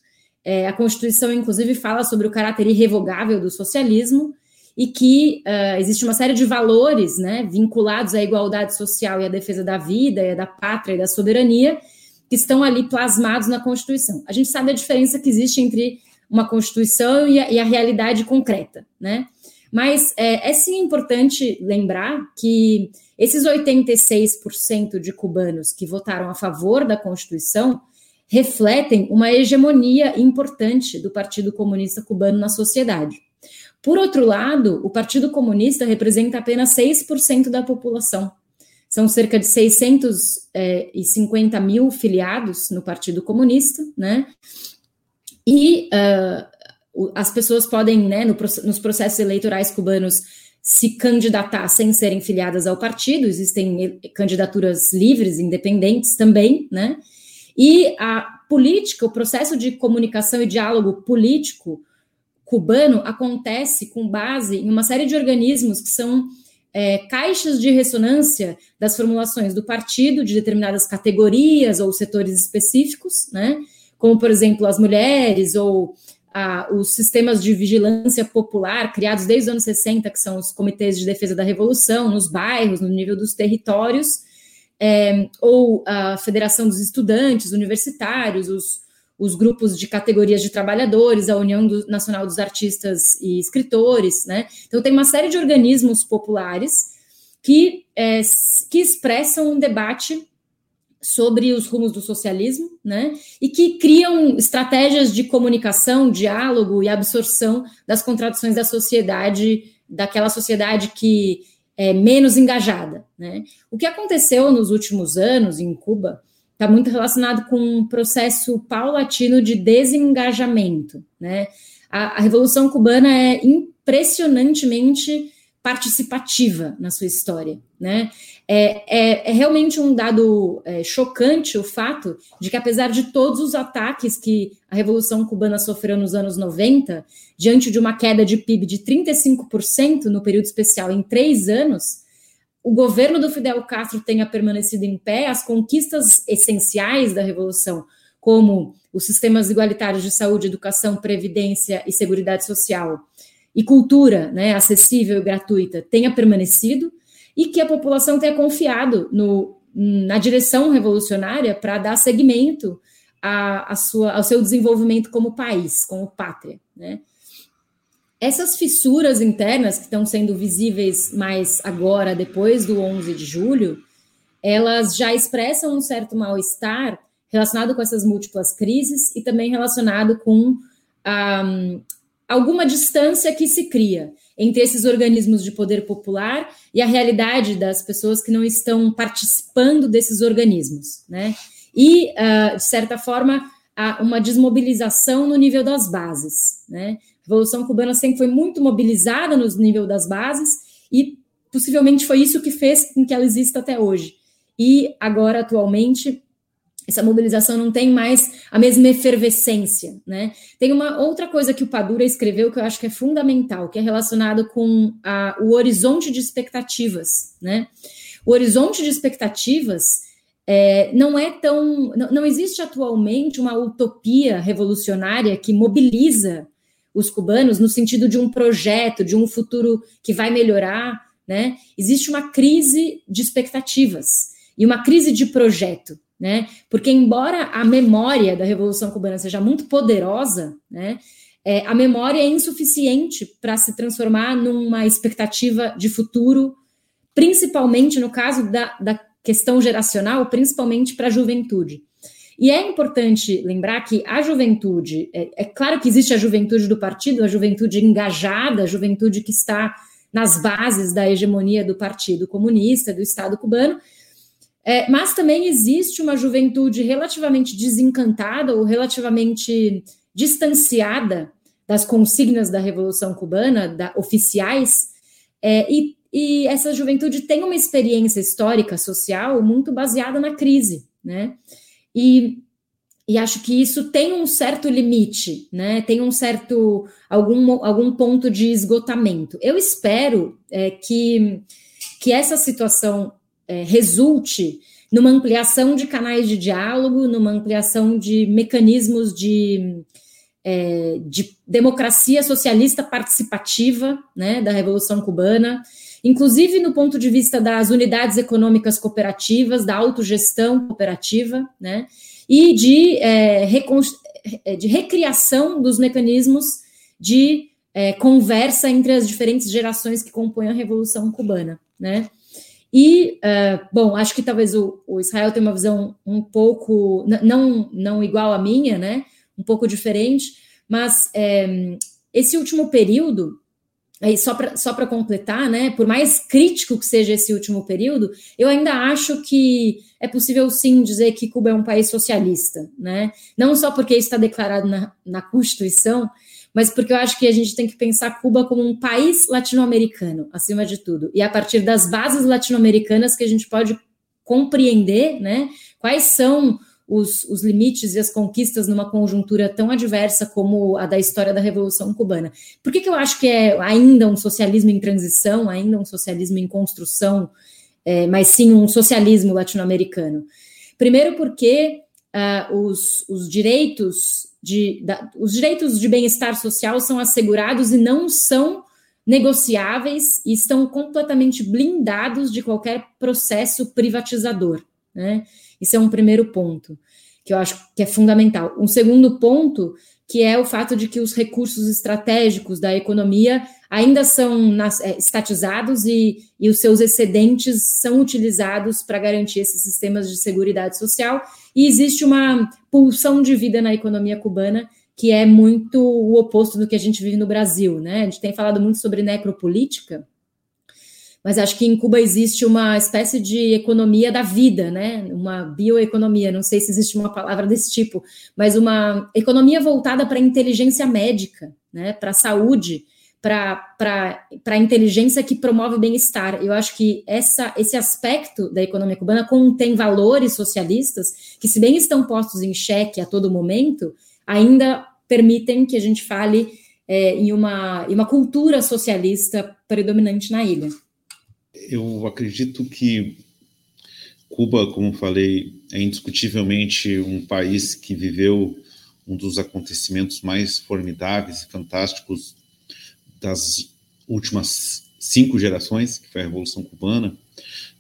[0.45, 4.35] É, a Constituição, inclusive, fala sobre o caráter irrevogável do socialismo
[4.77, 9.29] e que uh, existe uma série de valores né, vinculados à igualdade social e à
[9.29, 11.79] defesa da vida, e da pátria e da soberania,
[12.29, 14.23] que estão ali plasmados na Constituição.
[14.27, 18.25] A gente sabe a diferença que existe entre uma Constituição e a, e a realidade
[18.25, 19.27] concreta, né?
[19.73, 26.87] Mas é, é sim importante lembrar que esses 86% de cubanos que votaram a favor
[26.87, 27.81] da Constituição
[28.29, 33.21] refletem uma hegemonia importante do Partido Comunista Cubano na sociedade.
[33.83, 38.33] Por outro lado, o Partido Comunista representa apenas 6% da população.
[38.89, 44.27] São cerca de 650 mil filiados no Partido Comunista, né?
[45.47, 50.23] E uh, as pessoas podem, né, no, nos processos eleitorais cubanos,
[50.63, 56.97] se candidatar sem serem filiadas ao partido, existem candidaturas livres, independentes também, né?
[57.57, 61.81] E a política, o processo de comunicação e diálogo político
[62.45, 66.29] cubano acontece com base em uma série de organismos que são
[66.75, 73.57] é, caixas de ressonância das formulações do partido, de determinadas categorias ou setores específicos, né?
[73.99, 75.95] Como, por exemplo, as mulheres ou
[76.73, 81.07] os sistemas de vigilância popular criados desde os anos 60, que são os comitês de
[81.07, 84.09] defesa da revolução, nos bairros, no nível dos territórios,
[84.79, 88.83] é, ou a Federação dos Estudantes Universitários, os,
[89.19, 94.47] os grupos de categorias de trabalhadores, a União do, Nacional dos Artistas e Escritores, né?
[94.67, 96.95] Então, tem uma série de organismos populares
[97.43, 98.21] que, é,
[98.71, 100.27] que expressam um debate
[101.01, 103.13] sobre os rumos do socialismo, né?
[103.41, 110.89] E que criam estratégias de comunicação, diálogo e absorção das contradições da sociedade, daquela sociedade
[110.89, 111.41] que
[111.77, 113.45] é menos engajada, né?
[113.71, 119.43] O que aconteceu nos últimos anos em Cuba está muito relacionado com um processo paulatino
[119.43, 121.49] de desengajamento, né?
[121.91, 125.33] A, a Revolução Cubana é impressionantemente
[125.63, 127.59] participativa na sua história.
[127.79, 128.11] Né?
[128.49, 133.41] É, é, é realmente um dado é, chocante o fato de que, apesar de todos
[133.41, 137.05] os ataques que a Revolução Cubana sofreu nos anos 90,
[137.37, 142.05] diante de uma queda de PIB de 35% no período especial em três anos,
[142.63, 147.85] o governo do Fidel Castro tenha permanecido em pé, as conquistas essenciais da Revolução,
[148.21, 153.01] como os sistemas igualitários de saúde, educação, previdência e seguridade social,
[153.55, 156.93] e cultura né, acessível e gratuita tenha permanecido
[157.37, 162.81] e que a população tenha confiado no, na direção revolucionária para dar seguimento
[163.21, 166.59] a, a sua, ao seu desenvolvimento como país, como pátria.
[166.75, 167.01] Né?
[168.19, 173.79] Essas fissuras internas que estão sendo visíveis mais agora, depois do 11 de julho,
[174.43, 180.57] elas já expressam um certo mal-estar relacionado com essas múltiplas crises e também relacionado com
[181.05, 181.45] a,
[182.27, 187.83] alguma distância que se cria entre esses organismos de poder popular e a realidade das
[187.83, 191.35] pessoas que não estão participando desses organismos, né?
[191.75, 196.99] E, uh, de certa forma, há uma desmobilização no nível das bases, né?
[197.01, 200.49] A Revolução Cubana sempre foi muito mobilizada no nível das bases
[200.93, 201.19] e
[201.51, 204.15] possivelmente foi isso que fez com que ela exista até hoje.
[204.59, 206.23] E agora, atualmente,
[206.87, 210.33] essa mobilização não tem mais a mesma efervescência, né?
[210.59, 213.79] Tem uma outra coisa que o Padura escreveu que eu acho que é fundamental, que
[213.79, 217.67] é relacionado com a, o horizonte de expectativas, né?
[218.25, 220.03] O horizonte de expectativas
[220.47, 226.47] é, não é tão, não, não existe atualmente uma utopia revolucionária que mobiliza
[226.95, 231.57] os cubanos no sentido de um projeto, de um futuro que vai melhorar, né?
[231.77, 234.07] Existe uma crise de expectativas
[234.57, 236.49] e uma crise de projeto né?
[236.71, 240.99] Porque embora a memória da Revolução Cubana seja muito poderosa, né?
[241.45, 246.57] É, a memória é insuficiente para se transformar numa expectativa de futuro,
[247.15, 251.83] principalmente no caso da, da questão geracional, principalmente para a juventude.
[252.39, 256.79] E é importante lembrar que a juventude, é, é, claro que existe a juventude do
[256.79, 259.75] partido, a juventude engajada, a juventude que está
[260.13, 263.79] nas bases da hegemonia do Partido Comunista, do Estado cubano,
[264.67, 271.31] é, mas também existe uma juventude relativamente desencantada ou relativamente distanciada
[271.69, 274.89] das consignas da Revolução Cubana, da, oficiais,
[275.41, 281.35] é, e, e, essa juventude tem uma experiência histórica, social, muito baseada na crise, né?
[281.95, 282.39] E,
[283.07, 285.81] e acho que isso tem um certo limite, né?
[285.83, 289.39] Tem um certo algum, algum ponto de esgotamento.
[289.41, 291.43] Eu espero é, que,
[292.01, 293.13] que essa situação
[293.49, 299.83] é, resulte numa ampliação de canais de diálogo, numa ampliação de mecanismos de,
[300.45, 305.63] é, de democracia socialista participativa né, da Revolução Cubana,
[306.05, 311.87] inclusive no ponto de vista das unidades econômicas cooperativas, da autogestão cooperativa, né,
[312.29, 313.49] e de, é,
[314.45, 316.45] é de recriação dos mecanismos
[316.99, 321.61] de é, conversa entre as diferentes gerações que compõem a Revolução Cubana.
[321.79, 322.09] Né?
[322.73, 327.71] E, uh, bom, acho que talvez o, o, Israel tenha uma visão um pouco, não,
[327.73, 329.05] não igual à minha, né?
[329.39, 330.35] Um pouco diferente,
[330.69, 331.79] mas é,
[332.13, 333.39] esse último período,
[334.01, 335.71] aí só para só completar, né?
[335.71, 340.83] Por mais crítico que seja esse último período, eu ainda acho que é possível sim
[340.83, 343.13] dizer que Cuba é um país socialista, né?
[343.37, 346.11] Não só porque está declarado na, na Constituição,
[346.57, 350.27] mas porque eu acho que a gente tem que pensar Cuba como um país latino-americano,
[350.33, 351.11] acima de tudo.
[351.13, 353.79] E a partir das bases latino-americanas que a gente pode
[354.25, 360.79] compreender né, quais são os, os, limites e as conquistas numa conjuntura tão adversa como
[360.79, 362.33] a da história da Revolução Cubana.
[362.63, 366.39] Por que, que eu acho que é ainda um socialismo em transição, ainda um socialismo
[366.39, 367.29] em construção,
[367.85, 370.25] é, mas sim um socialismo latino-americano?
[370.79, 371.83] Primeiro, porque
[372.17, 378.09] uh, os, os direitos de, da, os direitos de bem-estar social são assegurados e não
[378.09, 378.65] são
[379.07, 384.65] negociáveis e estão completamente blindados de qualquer processo privatizador.
[384.95, 385.25] Né?
[385.61, 386.79] Isso é um primeiro ponto
[387.25, 388.55] que eu acho que é fundamental.
[388.57, 389.75] Um segundo ponto
[390.09, 395.85] que é o fato de que os recursos estratégicos da economia ainda são é, estatizados
[395.85, 401.23] e, e os seus excedentes são utilizados para garantir esses sistemas de segurança social,
[401.55, 406.67] e existe uma pulsão de vida na economia cubana que é muito o oposto do
[406.67, 408.01] que a gente vive no Brasil, né?
[408.01, 410.09] A gente tem falado muito sobre necropolítica,
[411.23, 415.07] mas acho que em Cuba existe uma espécie de economia da vida, né?
[415.11, 418.03] Uma bioeconomia, não sei se existe uma palavra desse tipo,
[418.35, 421.93] mas uma economia voltada para a inteligência médica, né?
[421.93, 422.87] Para a saúde,
[423.21, 426.43] para a inteligência que promove o bem-estar.
[426.43, 431.77] Eu acho que essa, esse aspecto da economia cubana contém valores socialistas que, se bem
[431.77, 433.95] estão postos em xeque a todo momento,
[434.27, 436.53] ainda permitem que a gente fale
[436.87, 440.69] é, em, uma, em uma cultura socialista predominante na ilha.
[441.71, 443.17] Eu acredito que
[444.29, 448.55] Cuba, como falei, é indiscutivelmente um país que viveu
[449.07, 452.37] um dos acontecimentos mais formidáveis e fantásticos
[453.21, 453.71] das
[454.09, 457.17] últimas cinco gerações, que foi a Revolução Cubana.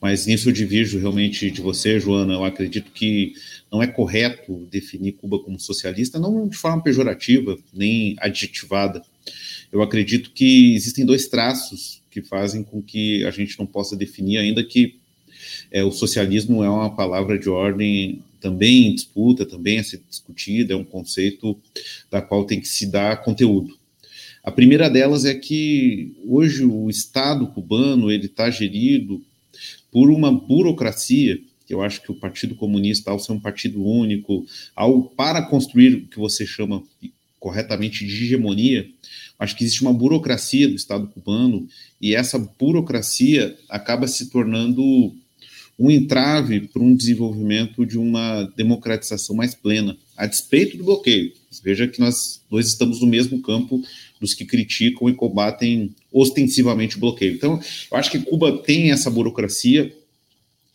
[0.01, 2.35] Mas nisso eu divirjo realmente de você, Joana.
[2.35, 3.35] Eu acredito que
[3.73, 9.03] não é correto definir Cuba como socialista, não de forma pejorativa, nem adjetivada.
[9.73, 14.39] Eu acredito que existem dois traços que fazem com que a gente não possa definir,
[14.39, 14.97] ainda que
[15.71, 20.75] é, o socialismo é uma palavra de ordem também em disputa, também a ser discutida,
[20.75, 21.59] é um conceito
[22.11, 23.76] da qual tem que se dar conteúdo.
[24.47, 29.21] A primeira delas é que hoje o Estado cubano ele está gerido
[29.91, 31.37] por uma burocracia
[31.67, 35.97] que eu acho que o Partido Comunista, ao ser um partido único, ao para construir
[35.97, 36.81] o que você chama
[37.41, 38.89] corretamente de hegemonia,
[39.37, 41.67] acho que existe uma burocracia do Estado cubano
[42.01, 45.13] e essa burocracia acaba se tornando
[45.79, 51.33] um entrave para um desenvolvimento de uma democratização mais plena, a despeito do bloqueio.
[51.63, 53.83] Veja que nós dois estamos no mesmo campo
[54.27, 57.35] dos que criticam e combatem ostensivamente o bloqueio.
[57.35, 57.61] Então,
[57.91, 59.95] eu acho que Cuba tem essa burocracia.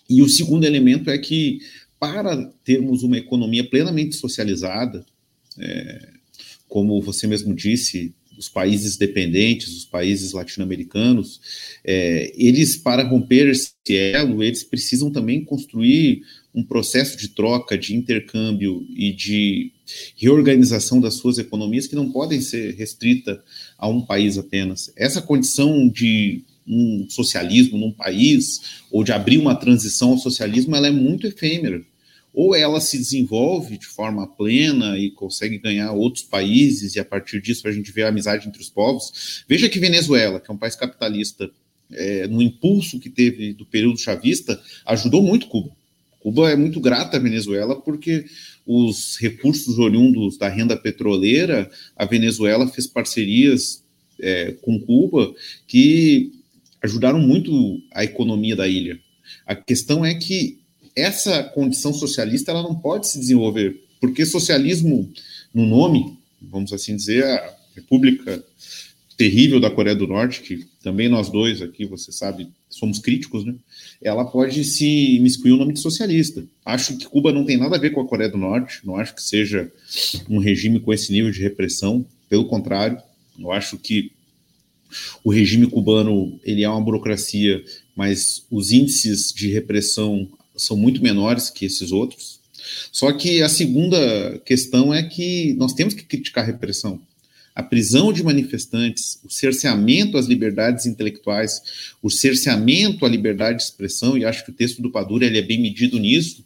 [0.09, 1.59] E o segundo elemento é que,
[1.99, 5.05] para termos uma economia plenamente socializada,
[5.59, 6.09] é,
[6.67, 11.41] como você mesmo disse, os países dependentes, os países latino-americanos,
[11.83, 16.23] é, eles, para romper esse elo, eles precisam também construir
[16.53, 19.71] um processo de troca, de intercâmbio e de
[20.17, 23.41] reorganização das suas economias que não podem ser restrita
[23.77, 24.91] a um país apenas.
[24.95, 30.87] Essa condição de um socialismo num país ou de abrir uma transição ao socialismo, ela
[30.87, 31.81] é muito efêmera
[32.33, 37.41] ou ela se desenvolve de forma plena e consegue ganhar outros países, e a partir
[37.41, 39.43] disso a gente vê a amizade entre os povos.
[39.47, 41.51] Veja que Venezuela, que é um país capitalista,
[41.91, 45.75] é, no impulso que teve do período chavista, ajudou muito Cuba.
[46.21, 48.25] Cuba é muito grata à Venezuela porque
[48.65, 53.83] os recursos oriundos da renda petroleira, a Venezuela fez parcerias
[54.19, 55.33] é, com Cuba
[55.67, 56.31] que
[56.81, 58.99] ajudaram muito a economia da ilha.
[59.45, 60.59] A questão é que
[60.95, 65.11] essa condição socialista ela não pode se desenvolver, porque socialismo,
[65.53, 68.43] no nome, vamos assim dizer, a República
[69.17, 73.53] terrível da Coreia do Norte, que também nós dois aqui, você sabe, somos críticos, né?
[74.01, 76.43] Ela pode se miscuir o nome de socialista.
[76.65, 79.13] Acho que Cuba não tem nada a ver com a Coreia do Norte, não acho
[79.13, 79.71] que seja
[80.29, 82.97] um regime com esse nível de repressão, pelo contrário,
[83.37, 84.11] eu acho que
[85.23, 87.63] o regime cubano ele é uma burocracia,
[87.95, 92.39] mas os índices de repressão são muito menores que esses outros.
[92.91, 97.01] Só que a segunda questão é que nós temos que criticar a repressão.
[97.53, 101.61] A prisão de manifestantes, o cerceamento às liberdades intelectuais,
[102.01, 105.41] o cerceamento à liberdade de expressão, e acho que o texto do Padura ele é
[105.41, 106.45] bem medido nisso,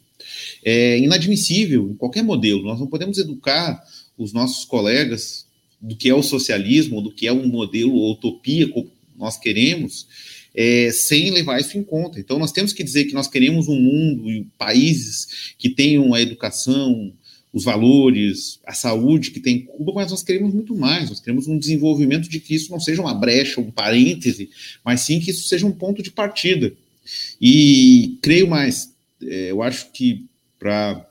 [0.64, 2.62] é inadmissível em qualquer modelo.
[2.62, 3.82] Nós não podemos educar
[4.18, 5.46] os nossos colegas
[5.80, 10.06] do que é o socialismo, do que é um modelo ou utopia como nós queremos,
[10.54, 12.18] é, sem levar isso em conta.
[12.18, 16.20] Então, nós temos que dizer que nós queremos um mundo e países que tenham a
[16.20, 17.12] educação,
[17.56, 21.08] os valores, a saúde que tem Cuba, mas nós queremos muito mais.
[21.08, 24.50] Nós queremos um desenvolvimento de que isso não seja uma brecha, um parêntese,
[24.84, 26.74] mas sim que isso seja um ponto de partida.
[27.40, 30.26] E creio mais, é, eu acho que,
[30.58, 31.10] para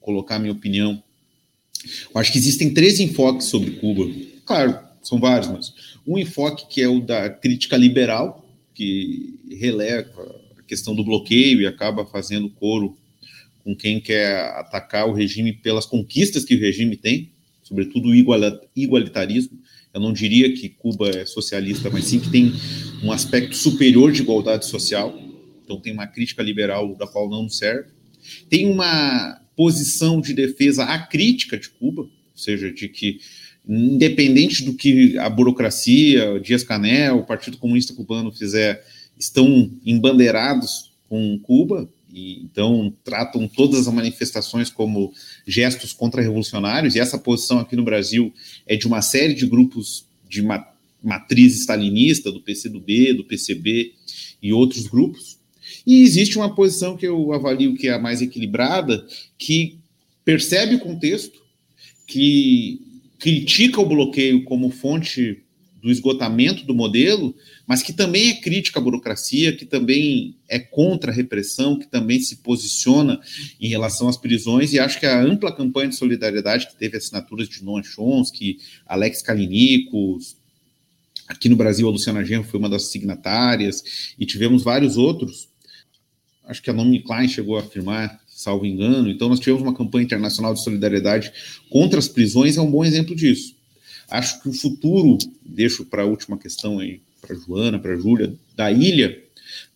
[0.00, 1.00] colocar minha opinião,
[2.12, 4.12] eu acho que existem três enfoques sobre Cuba.
[4.44, 5.72] Claro, são vários, mas
[6.04, 11.68] um enfoque que é o da crítica liberal, que releva a questão do bloqueio e
[11.68, 12.96] acaba fazendo coro
[13.68, 18.14] com quem quer atacar o regime pelas conquistas que o regime tem, sobretudo o
[18.74, 19.58] igualitarismo.
[19.92, 22.50] Eu não diria que Cuba é socialista, mas sim que tem
[23.04, 25.14] um aspecto superior de igualdade social.
[25.62, 27.90] Então tem uma crítica liberal da qual não serve.
[28.48, 33.18] Tem uma posição de defesa à crítica de Cuba, ou seja, de que
[33.68, 38.82] independente do que a burocracia, Dias Canel, o Partido Comunista Cubano fizer,
[39.18, 41.86] estão embandeirados com Cuba,
[42.18, 45.12] e então tratam todas as manifestações como
[45.46, 48.32] gestos contra-revolucionários, e essa posição aqui no Brasil
[48.66, 50.42] é de uma série de grupos de
[51.02, 53.94] matriz stalinista, do PCdoB, do PCB
[54.42, 55.38] e outros grupos.
[55.86, 59.06] E existe uma posição que eu avalio que é a mais equilibrada,
[59.38, 59.78] que
[60.24, 61.40] percebe o contexto,
[62.06, 62.80] que
[63.18, 65.42] critica o bloqueio como fonte
[65.80, 67.34] do esgotamento do modelo,
[67.68, 72.18] mas que também é crítica à burocracia, que também é contra a repressão, que também
[72.18, 73.20] se posiciona
[73.60, 77.46] em relação às prisões, e acho que a ampla campanha de solidariedade que teve assinaturas
[77.46, 78.56] de Noam Chomsky,
[78.86, 80.18] Alex Kalinico,
[81.28, 85.50] aqui no Brasil a Luciana Genro foi uma das signatárias, e tivemos vários outros,
[86.44, 90.04] acho que a Naomi Klein chegou a afirmar, salvo engano, então nós tivemos uma campanha
[90.04, 91.30] internacional de solidariedade
[91.68, 93.54] contra as prisões, é um bom exemplo disso.
[94.08, 98.70] Acho que o futuro, deixo para a última questão aí, para Joana, para Júlia, da
[98.70, 99.22] ilha,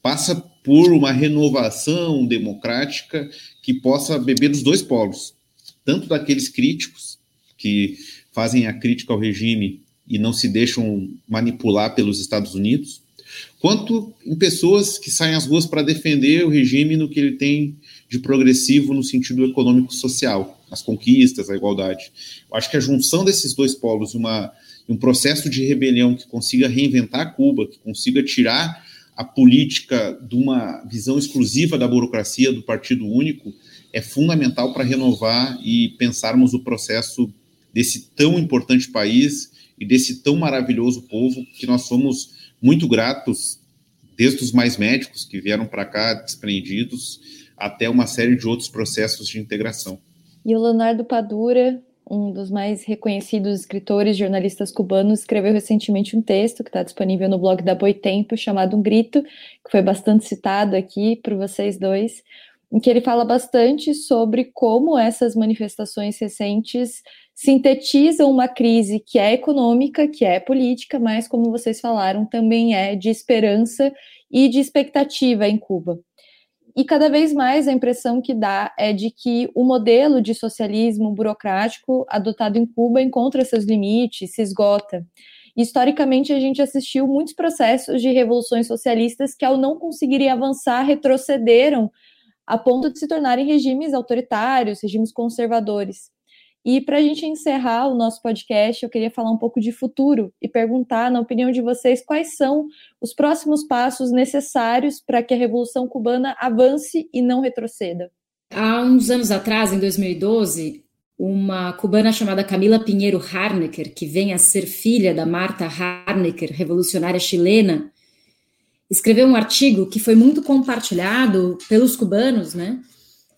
[0.02, 0.34] passa
[0.64, 3.28] por uma renovação democrática
[3.62, 5.34] que possa beber dos dois polos,
[5.84, 7.18] tanto daqueles críticos
[7.58, 7.96] que
[8.32, 13.02] fazem a crítica ao regime e não se deixam manipular pelos Estados Unidos,
[13.60, 17.76] quanto em pessoas que saem às ruas para defender o regime no que ele tem
[18.08, 22.10] de progressivo no sentido econômico-social as conquistas, a igualdade.
[22.50, 24.50] Eu acho que a junção desses dois polos, uma,
[24.92, 28.84] um processo de rebelião que consiga reinventar Cuba, que consiga tirar
[29.16, 33.52] a política de uma visão exclusiva da burocracia, do partido único,
[33.92, 37.32] é fundamental para renovar e pensarmos o processo
[37.72, 43.58] desse tão importante país e desse tão maravilhoso povo que nós somos muito gratos,
[44.16, 47.18] desde os mais médicos que vieram para cá desprendidos,
[47.56, 49.98] até uma série de outros processos de integração.
[50.44, 51.82] E o Leonardo Padura,
[52.12, 57.26] um dos mais reconhecidos escritores e jornalistas cubanos, escreveu recentemente um texto que está disponível
[57.26, 62.22] no blog da Boitempo, chamado Um Grito, que foi bastante citado aqui por vocês dois,
[62.70, 67.02] em que ele fala bastante sobre como essas manifestações recentes
[67.34, 72.94] sintetizam uma crise que é econômica, que é política, mas, como vocês falaram, também é
[72.94, 73.90] de esperança
[74.30, 75.98] e de expectativa em Cuba.
[76.74, 81.12] E cada vez mais a impressão que dá é de que o modelo de socialismo
[81.12, 85.06] burocrático adotado em Cuba encontra seus limites, se esgota.
[85.56, 91.90] Historicamente, a gente assistiu muitos processos de revoluções socialistas que, ao não conseguirem avançar, retrocederam
[92.46, 96.11] a ponto de se tornarem regimes autoritários, regimes conservadores.
[96.64, 100.32] E para a gente encerrar o nosso podcast, eu queria falar um pouco de futuro
[100.40, 102.68] e perguntar, na opinião de vocês, quais são
[103.00, 108.12] os próximos passos necessários para que a Revolução Cubana avance e não retroceda.
[108.54, 110.84] Há uns anos atrás, em 2012,
[111.18, 117.18] uma cubana chamada Camila Pinheiro Harnecker, que vem a ser filha da Marta Harnecker, revolucionária
[117.18, 117.90] chilena,
[118.90, 122.78] escreveu um artigo que foi muito compartilhado pelos cubanos, né?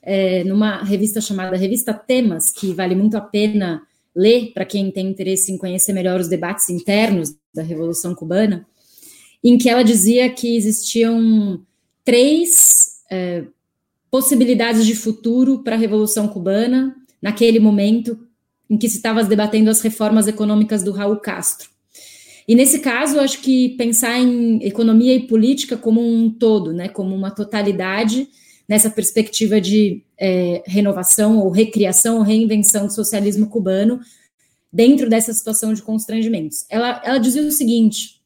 [0.04, 3.82] É, numa revista chamada Revista Temas, que vale muito a pena
[4.14, 8.66] ler para quem tem interesse em conhecer melhor os debates internos da Revolução Cubana,
[9.42, 11.60] em que ela dizia que existiam
[12.04, 13.44] três é,
[14.10, 18.18] possibilidades de futuro para a Revolução Cubana naquele momento
[18.68, 21.70] em que se estava debatendo as reformas econômicas do Raul Castro.
[22.46, 27.14] E nesse caso, acho que pensar em economia e política como um todo, né, como
[27.14, 28.28] uma totalidade,
[28.68, 34.00] nessa perspectiva de é, renovação ou recriação ou reinvenção do socialismo cubano
[34.72, 36.64] dentro dessa situação de constrangimentos.
[36.68, 38.20] Ela, ela dizia o seguinte,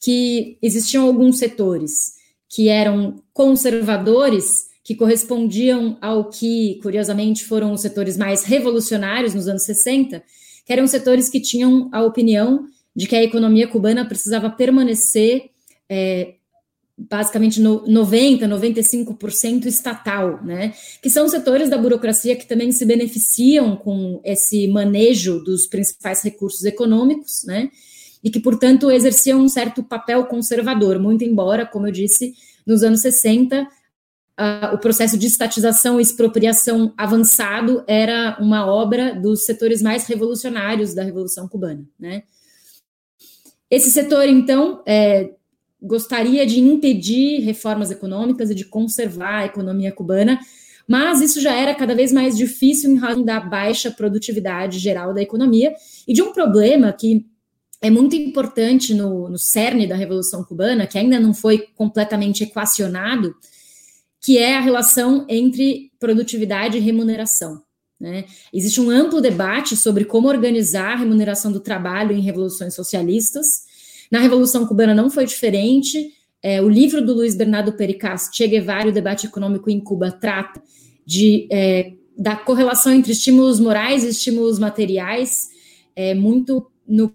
[0.00, 2.14] que existiam alguns setores
[2.48, 9.62] que eram conservadores, que correspondiam ao que, curiosamente, foram os setores mais revolucionários nos anos
[9.62, 10.22] 60,
[10.66, 15.50] que eram setores que tinham a opinião de que a economia cubana precisava permanecer
[15.88, 16.34] é,
[16.96, 20.74] basicamente no 90, 95% estatal, né?
[21.02, 26.64] Que são setores da burocracia que também se beneficiam com esse manejo dos principais recursos
[26.64, 27.70] econômicos, né?
[28.22, 32.34] E que, portanto, exerciam um certo papel conservador, muito embora, como eu disse,
[32.66, 33.66] nos anos 60,
[34.72, 41.02] o processo de estatização e expropriação avançado era uma obra dos setores mais revolucionários da
[41.02, 42.22] Revolução Cubana, né?
[43.70, 45.32] Esse setor, então, é,
[45.82, 50.38] gostaria de impedir reformas econômicas e de conservar a economia cubana,
[50.86, 55.22] mas isso já era cada vez mais difícil em razão da baixa produtividade geral da
[55.22, 55.74] economia
[56.06, 57.26] e de um problema que
[57.80, 63.34] é muito importante no, no cerne da Revolução Cubana, que ainda não foi completamente equacionado,
[64.20, 67.60] que é a relação entre produtividade e remuneração.
[68.00, 68.24] Né?
[68.52, 73.64] Existe um amplo debate sobre como organizar a remuneração do trabalho em revoluções socialistas,
[74.12, 76.12] na Revolução Cubana não foi diferente.
[76.42, 80.62] É, o livro do Luiz Bernardo Pericas, Che Guevara, o debate econômico em Cuba, trata
[81.06, 85.48] de, é, da correlação entre estímulos morais e estímulos materiais,
[85.96, 87.14] é, muito no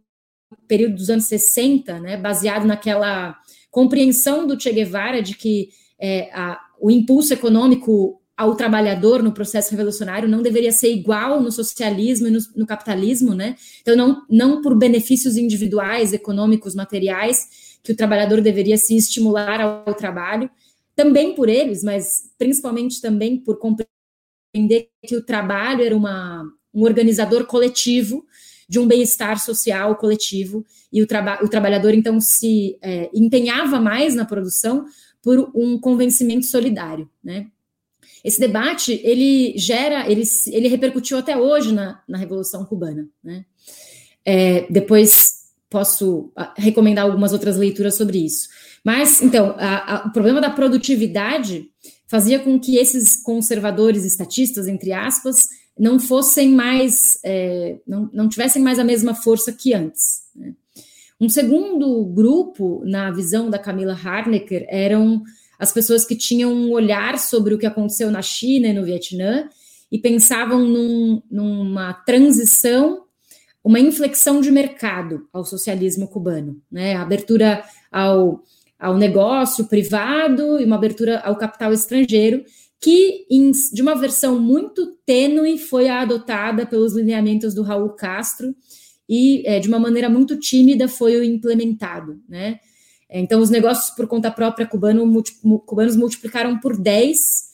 [0.68, 3.38] período dos anos 60, né, baseado naquela
[3.70, 5.70] compreensão do Che Guevara de que
[6.00, 11.52] é, a, o impulso econômico ao trabalhador no processo revolucionário não deveria ser igual no
[11.52, 13.56] socialismo e no, no capitalismo, né?
[13.82, 19.96] Então, não, não por benefícios individuais, econômicos, materiais, que o trabalhador deveria se estimular ao,
[19.96, 20.50] trabalho,
[20.96, 27.46] também por eles, mas principalmente também por compreender que o trabalho era uma, um organizador
[27.46, 28.24] coletivo
[28.70, 34.14] de um bem-estar social coletivo, e o, traba o trabalhador então se é, empenhava mais
[34.14, 34.86] na produção
[35.22, 37.48] por um convencimento solidário, né?
[38.28, 43.46] Esse debate, ele gera, ele, ele repercutiu até hoje na, na Revolução Cubana, né?
[44.26, 48.50] É, depois posso ah, recomendar algumas outras leituras sobre isso.
[48.84, 51.70] Mas, então, a, a, o problema da produtividade
[52.06, 55.48] fazia com que esses conservadores estatistas, entre aspas,
[55.80, 60.24] não fossem mais, é, não, não tivessem mais a mesma força que antes.
[60.36, 60.54] Né?
[61.18, 65.24] Um segundo grupo, na visão da Camila Harnecker, eram
[65.58, 69.50] as pessoas que tinham um olhar sobre o que aconteceu na China e no Vietnã
[69.92, 73.04] e pensavam num, numa transição,
[73.64, 76.96] uma inflexão de mercado ao socialismo cubano, né?
[76.96, 78.44] Abertura ao,
[78.80, 82.44] ao negócio privado e uma abertura ao capital estrangeiro,
[82.80, 88.56] que em, de uma versão muito tênue foi adotada pelos lineamentos do Raul Castro
[89.10, 92.60] e é, de uma maneira muito tímida foi implementado, né?
[93.10, 95.34] Então, os negócios por conta própria cubano, multi,
[95.66, 97.48] cubanos multiplicaram por 10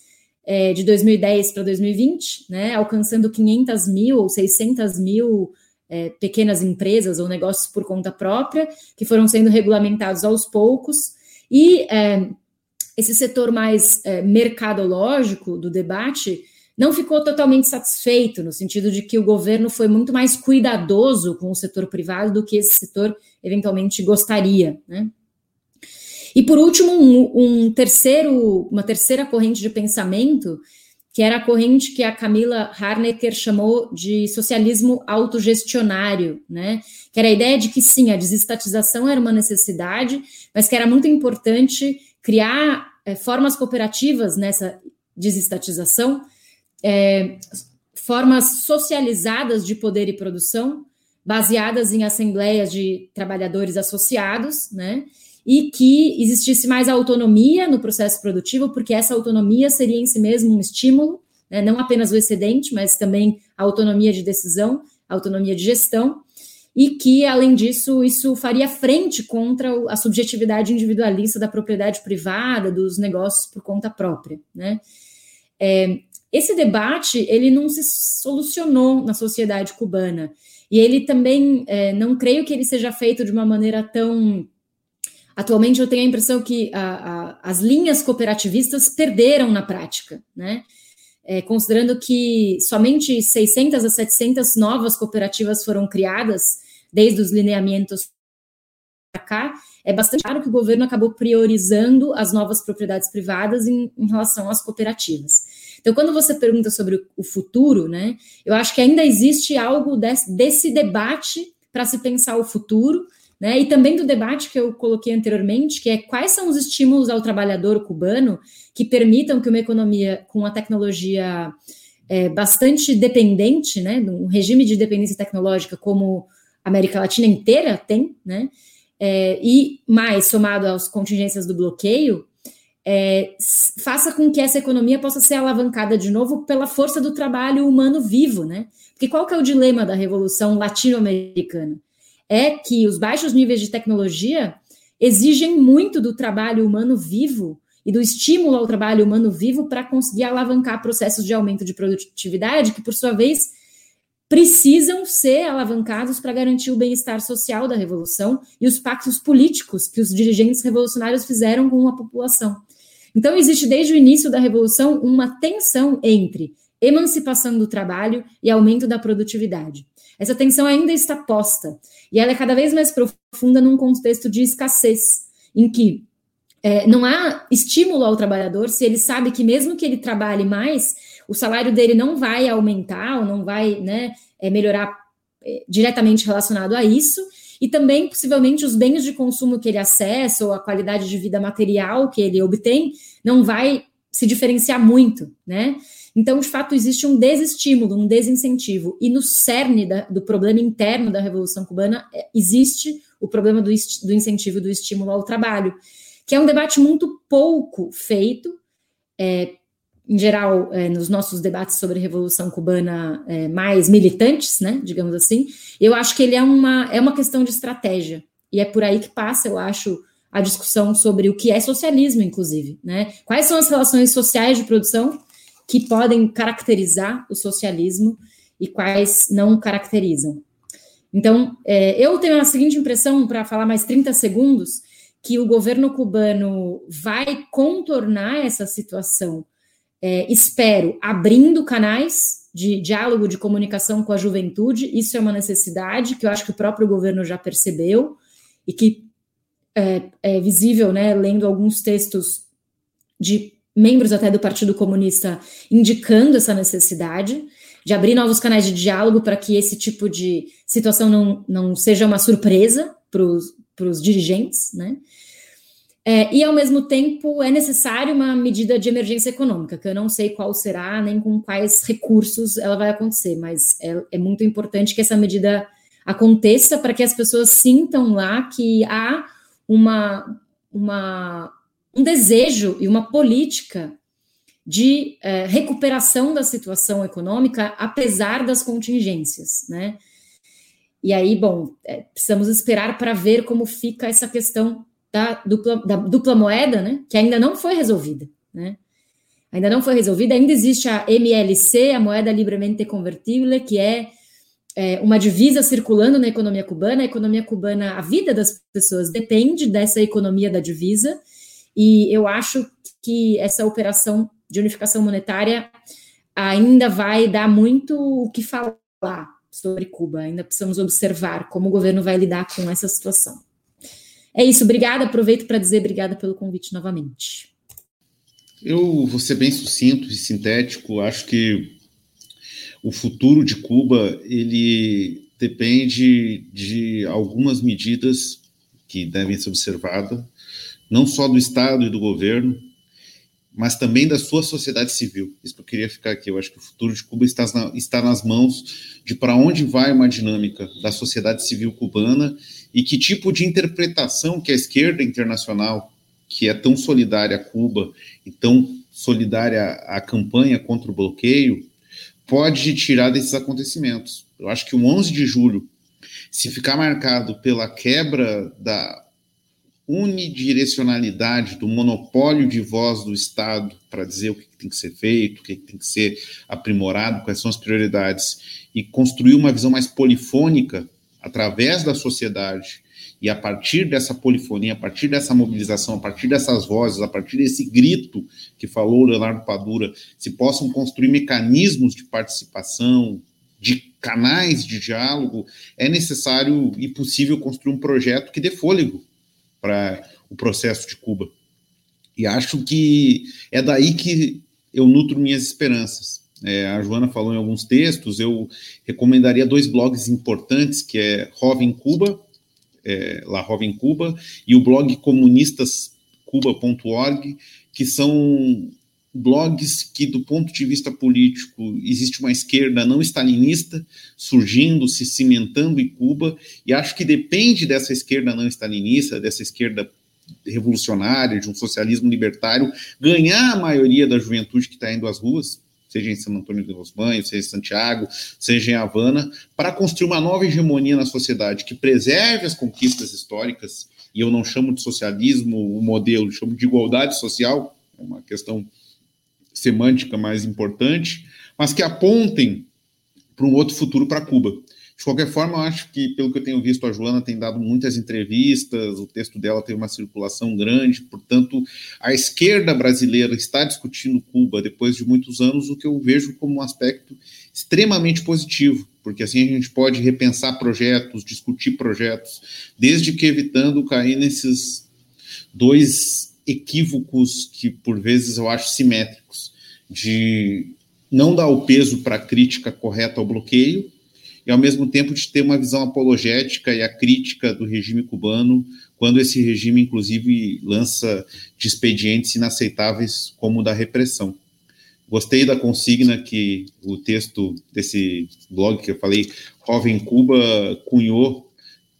[0.45, 5.54] é, de 2010 para 2020, né, alcançando 500 mil ou 600 mil
[5.89, 11.14] é, pequenas empresas ou negócios por conta própria, que foram sendo regulamentados aos poucos.
[11.49, 12.30] E é,
[12.97, 16.43] esse setor mais é, mercadológico do debate
[16.76, 21.51] não ficou totalmente satisfeito, no sentido de que o governo foi muito mais cuidadoso com
[21.51, 24.80] o setor privado do que esse setor eventualmente gostaria.
[24.88, 25.08] Né?
[26.36, 30.60] E por último, um, um terceiro, uma terceira corrente de pensamento,
[31.14, 36.82] que era a corrente que a Camila Harnecker chamou de socialismo autogestionário, né?
[37.12, 40.22] Que era a ideia de que sim, a desestatização era uma necessidade,
[40.56, 44.80] mas que era muito importante criar é, formas cooperativas nessa
[45.16, 46.22] desestatização,
[46.84, 47.38] é,
[47.94, 50.84] formas socializadas de poder e produção,
[51.24, 55.06] baseadas em assembleias de trabalhadores associados, né?
[55.46, 60.56] E que existisse mais autonomia no processo produtivo, porque essa autonomia seria em si mesmo
[60.56, 65.56] um estímulo, né, não apenas o excedente, mas também a autonomia de decisão, a autonomia
[65.56, 66.22] de gestão,
[66.76, 72.98] e que, além disso, isso faria frente contra a subjetividade individualista da propriedade privada, dos
[72.98, 74.39] negócios por conta própria.
[74.56, 74.80] Né?
[75.60, 76.00] É,
[76.32, 80.32] esse debate ele não se solucionou na sociedade cubana,
[80.72, 84.48] e ele também é, não creio que ele seja feito de uma maneira tão
[85.36, 90.64] Atualmente eu tenho a impressão que a, a, as linhas cooperativistas perderam na prática, né?
[91.26, 96.60] É, considerando que somente 600 a 700 novas cooperativas foram criadas
[96.92, 98.10] desde os lineamentos
[99.14, 99.54] para cá,
[99.86, 104.50] é bastante claro que o governo acabou priorizando as novas propriedades privadas em, em relação
[104.50, 105.78] às cooperativas.
[105.80, 110.32] Então, quando você pergunta sobre o, futuro, né, eu acho que ainda existe algo desse,
[110.32, 113.06] desse debate para se pensar o futuro,
[113.44, 113.60] né?
[113.60, 117.22] E também do debate que eu coloquei anteriormente, que é quais são os estímulos ao
[117.22, 118.39] trabalhador cubano
[118.74, 121.52] que permitam que uma economia com a tecnologia
[122.08, 126.26] é, bastante dependente, né, um regime de dependência tecnológica como
[126.64, 128.50] a América Latina inteira tem, né,
[128.98, 132.26] é, e mais somado às contingências do bloqueio,
[132.86, 133.36] é,
[133.84, 138.00] faça com que essa economia possa ser alavancada de novo pela força do trabalho humano
[138.00, 138.68] vivo, né?
[138.94, 141.78] Porque qual que é o dilema da revolução latino-americana?
[142.34, 144.56] É que os baixos níveis de tecnologia
[145.00, 150.24] exigem muito do trabalho humano vivo e do estímulo ao trabalho humano vivo para conseguir
[150.24, 153.52] alavancar processos de aumento de produtividade, que, por sua vez,
[154.28, 160.02] precisam ser alavancados para garantir o bem-estar social da revolução e os pactos políticos que
[160.02, 162.56] os dirigentes revolucionários fizeram com a população.
[163.14, 168.88] Então, existe desde o início da revolução uma tensão entre emancipação do trabalho e aumento
[168.88, 169.86] da produtividade.
[170.20, 171.78] Essa tensão ainda está posta.
[172.11, 175.24] E ela é cada vez mais profunda num contexto de escassez,
[175.55, 176.03] em que
[176.61, 180.95] é, não há estímulo ao trabalhador se ele sabe que mesmo que ele trabalhe mais,
[181.28, 184.97] o salário dele não vai aumentar ou não vai né, é, melhorar
[185.43, 187.22] é, diretamente relacionado a isso,
[187.59, 191.39] e também possivelmente os bens de consumo que ele acessa ou a qualidade de vida
[191.39, 192.91] material que ele obtém
[193.24, 195.76] não vai se diferenciar muito, né?
[196.16, 198.95] Então, de fato, existe um desestímulo, um desincentivo.
[199.01, 203.72] E no cerne da, do problema interno da Revolução Cubana é, existe o problema do,
[204.03, 205.74] do incentivo do estímulo ao trabalho,
[206.28, 208.53] que é um debate muito pouco feito,
[209.20, 209.55] é,
[210.07, 215.47] em geral, é, nos nossos debates sobre Revolução Cubana é, mais militantes, né, digamos assim,
[215.80, 218.24] eu acho que ele é uma, é uma questão de estratégia.
[218.51, 220.03] E é por aí que passa, eu acho,
[220.34, 222.80] a discussão sobre o que é socialismo, inclusive.
[222.84, 223.14] Né?
[223.24, 225.20] Quais são as relações sociais de produção
[225.68, 228.18] que podem caracterizar o socialismo
[228.60, 230.42] e quais não caracterizam.
[231.14, 234.82] Então, é, eu tenho a seguinte impressão, para falar mais 30 segundos,
[235.22, 239.46] que o governo cubano vai contornar essa situação,
[240.02, 244.90] é, espero, abrindo canais de diálogo, de comunicação com a juventude.
[244.98, 248.18] Isso é uma necessidade que eu acho que o próprio governo já percebeu
[248.68, 249.06] e que
[249.76, 252.44] é, é visível, né, lendo alguns textos
[253.20, 255.40] de membros até do Partido Comunista
[255.72, 257.44] indicando essa necessidade
[257.86, 262.06] de abrir novos canais de diálogo para que esse tipo de situação não, não seja
[262.06, 264.98] uma surpresa para os dirigentes, né?
[266.06, 270.10] É, e, ao mesmo tempo, é necessário uma medida de emergência econômica, que eu não
[270.10, 274.94] sei qual será, nem com quais recursos ela vai acontecer, mas é, é muito importante
[274.94, 275.66] que essa medida
[276.06, 279.26] aconteça para que as pessoas sintam lá que há
[279.68, 280.39] uma,
[280.72, 281.51] uma,
[281.95, 283.93] um desejo e uma política
[284.66, 289.97] de é, recuperação da situação econômica, apesar das contingências, né?
[291.03, 295.97] E aí, bom, é, precisamos esperar para ver como fica essa questão da dupla, da
[295.97, 297.01] dupla moeda, né?
[297.09, 298.78] Que ainda não foi resolvida, né?
[299.51, 304.11] Ainda não foi resolvida, ainda existe a MLC, a moeda livremente convertível, que é
[304.76, 307.02] é, uma divisa circulando na economia cubana.
[307.02, 311.20] A economia cubana, a vida das pessoas depende dessa economia da divisa,
[311.76, 312.66] e eu acho
[313.02, 315.70] que essa operação de unificação monetária
[316.36, 318.78] ainda vai dar muito o que falar
[319.52, 320.20] sobre Cuba.
[320.20, 323.42] Ainda precisamos observar como o governo vai lidar com essa situação.
[324.36, 325.06] É isso, obrigada.
[325.06, 327.54] Aproveito para dizer obrigada pelo convite novamente.
[328.64, 331.02] Eu vou ser bem sucinto e sintético.
[331.02, 331.78] Acho que
[332.84, 338.42] o futuro de Cuba ele depende de algumas medidas
[338.88, 340.22] que devem ser observadas,
[340.92, 342.60] não só do Estado e do governo,
[343.56, 345.34] mas também da sua sociedade civil.
[345.44, 346.30] Isso que eu queria ficar aqui.
[346.30, 349.64] Eu acho que o futuro de Cuba está, na, está nas mãos de para onde
[349.64, 352.36] vai uma dinâmica da sociedade civil cubana
[352.74, 355.94] e que tipo de interpretação que a esquerda internacional,
[356.28, 357.94] que é tão solidária a Cuba
[358.26, 361.73] e tão solidária à campanha contra o bloqueio,
[362.28, 364.26] pode tirar desses acontecimentos.
[364.40, 365.68] Eu acho que o 11 de julho,
[366.32, 369.04] se ficar marcado pela quebra da
[369.88, 375.42] unidirecionalidade, do monopólio de voz do Estado para dizer o que tem que ser feito,
[375.42, 376.18] o que tem que ser
[376.48, 380.88] aprimorado, quais são as prioridades, e construir uma visão mais polifônica
[381.22, 382.83] através da sociedade
[383.24, 387.38] e a partir dessa polifonia, a partir dessa mobilização, a partir dessas vozes, a partir
[387.38, 393.22] desse grito que falou o Leonardo Padura, se possam construir mecanismos de participação,
[393.58, 395.46] de canais de diálogo,
[395.78, 399.02] é necessário e possível construir um projeto que dê fôlego
[399.62, 401.26] para o processo de Cuba.
[402.18, 404.44] E acho que é daí que
[404.74, 406.24] eu nutro minhas esperanças.
[406.44, 408.50] É, a Joana falou em alguns textos, eu
[408.84, 412.20] recomendaria dois blogs importantes, que é Jovem Cuba,
[412.84, 414.16] é, La Jovem Cuba,
[414.48, 417.38] e o blog comunistascuba.org,
[417.72, 418.72] que são
[419.14, 423.86] blogs que, do ponto de vista político, existe uma esquerda não stalinista
[424.18, 429.88] surgindo, se cimentando em Cuba, e acho que depende dessa esquerda não stalinista, dessa esquerda
[430.46, 435.62] revolucionária, de um socialismo libertário, ganhar a maioria da juventude que está indo às ruas,
[435.94, 438.08] seja em São Antônio de los Banhos, seja em Santiago,
[438.39, 443.88] seja em Havana, para construir uma nova hegemonia na sociedade que preserve as conquistas históricas,
[444.14, 448.66] e eu não chamo de socialismo o modelo, chamo de igualdade social, é uma questão
[449.54, 452.66] semântica mais importante, mas que apontem
[453.36, 454.52] para um outro futuro para Cuba.
[454.98, 457.60] De qualquer forma, eu acho que, pelo que eu tenho visto, a Joana tem dado
[457.60, 461.62] muitas entrevistas, o texto dela tem uma circulação grande, portanto,
[462.00, 466.56] a esquerda brasileira está discutindo Cuba depois de muitos anos, o que eu vejo como
[466.56, 467.18] um aspecto
[467.54, 474.16] extremamente positivo, porque assim a gente pode repensar projetos, discutir projetos, desde que evitando cair
[474.16, 474.88] nesses
[475.54, 479.54] dois equívocos que, por vezes, eu acho simétricos,
[479.89, 480.68] de
[481.12, 483.91] não dar o peso para a crítica correta ao bloqueio
[484.46, 488.66] e, ao mesmo tempo, de ter uma visão apologética e a crítica do regime cubano,
[488.98, 491.26] quando esse regime, inclusive, lança
[491.58, 494.36] de expedientes inaceitáveis como o da repressão.
[495.10, 499.32] Gostei da consigna que o texto desse blog que eu falei,
[499.66, 501.52] Jovem Cuba, cunhou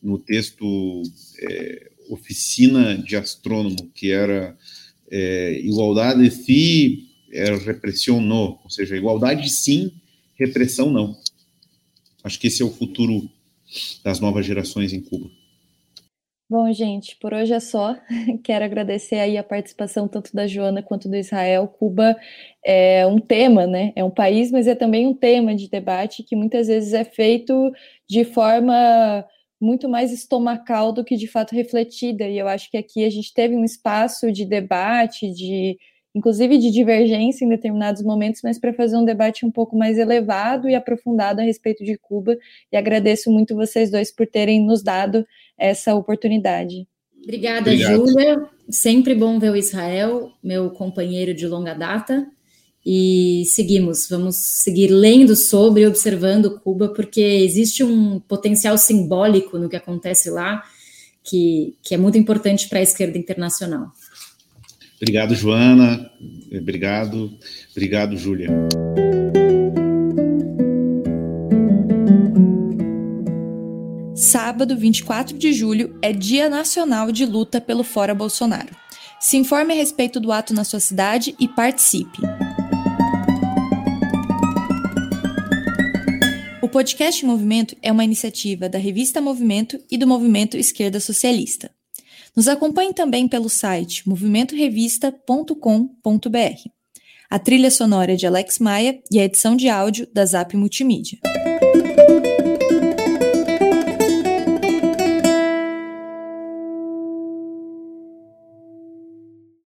[0.02, 1.04] no texto
[1.39, 4.58] é, Oficina de Astrônomo, que era
[5.10, 6.32] é, igualdade e
[7.32, 8.20] é repressão
[8.64, 9.91] ou seja, igualdade sim,
[10.36, 11.18] repressão não.
[12.24, 13.30] Acho que esse é o futuro
[14.04, 15.30] das novas gerações em Cuba.
[16.50, 17.96] Bom, gente, por hoje é só.
[18.44, 21.68] Quero agradecer aí a participação tanto da Joana quanto do Israel.
[21.68, 22.16] Cuba
[22.64, 23.92] é um tema, né?
[23.96, 27.72] É um país, mas é também um tema de debate que muitas vezes é feito
[28.08, 29.26] de forma
[29.60, 32.28] muito mais estomacal do que de fato refletida.
[32.28, 35.78] E eu acho que aqui a gente teve um espaço de debate, de
[36.14, 40.70] inclusive de divergência em determinados momentos, mas para fazer um debate um pouco mais elevado
[40.70, 42.38] e aprofundado a respeito de Cuba.
[42.72, 45.26] E agradeço muito vocês dois por terem nos dado
[45.57, 46.88] essa oportunidade.
[47.24, 48.49] Obrigada, Júlia.
[48.70, 52.28] Sempre bom ver o Israel, meu companheiro de longa data.
[52.86, 59.70] E seguimos, vamos seguir lendo sobre e observando Cuba, porque existe um potencial simbólico no
[59.70, 60.64] que acontece lá
[61.24, 63.91] que, que é muito importante para a esquerda internacional.
[65.04, 66.10] Obrigado, Joana.
[66.49, 67.38] Obrigado.
[67.72, 68.47] Obrigado, Júlia.
[74.16, 78.74] Sábado, 24 de julho, é Dia Nacional de Luta pelo Fora Bolsonaro.
[79.20, 82.20] Se informe a respeito do ato na sua cidade e participe.
[86.62, 91.70] O podcast Movimento é uma iniciativa da revista Movimento e do Movimento Esquerda Socialista.
[92.36, 96.70] Nos acompanhe também pelo site movimentorevista.com.br.
[97.30, 101.18] A trilha sonora é de Alex Maia e a edição de áudio da Zap Multimídia.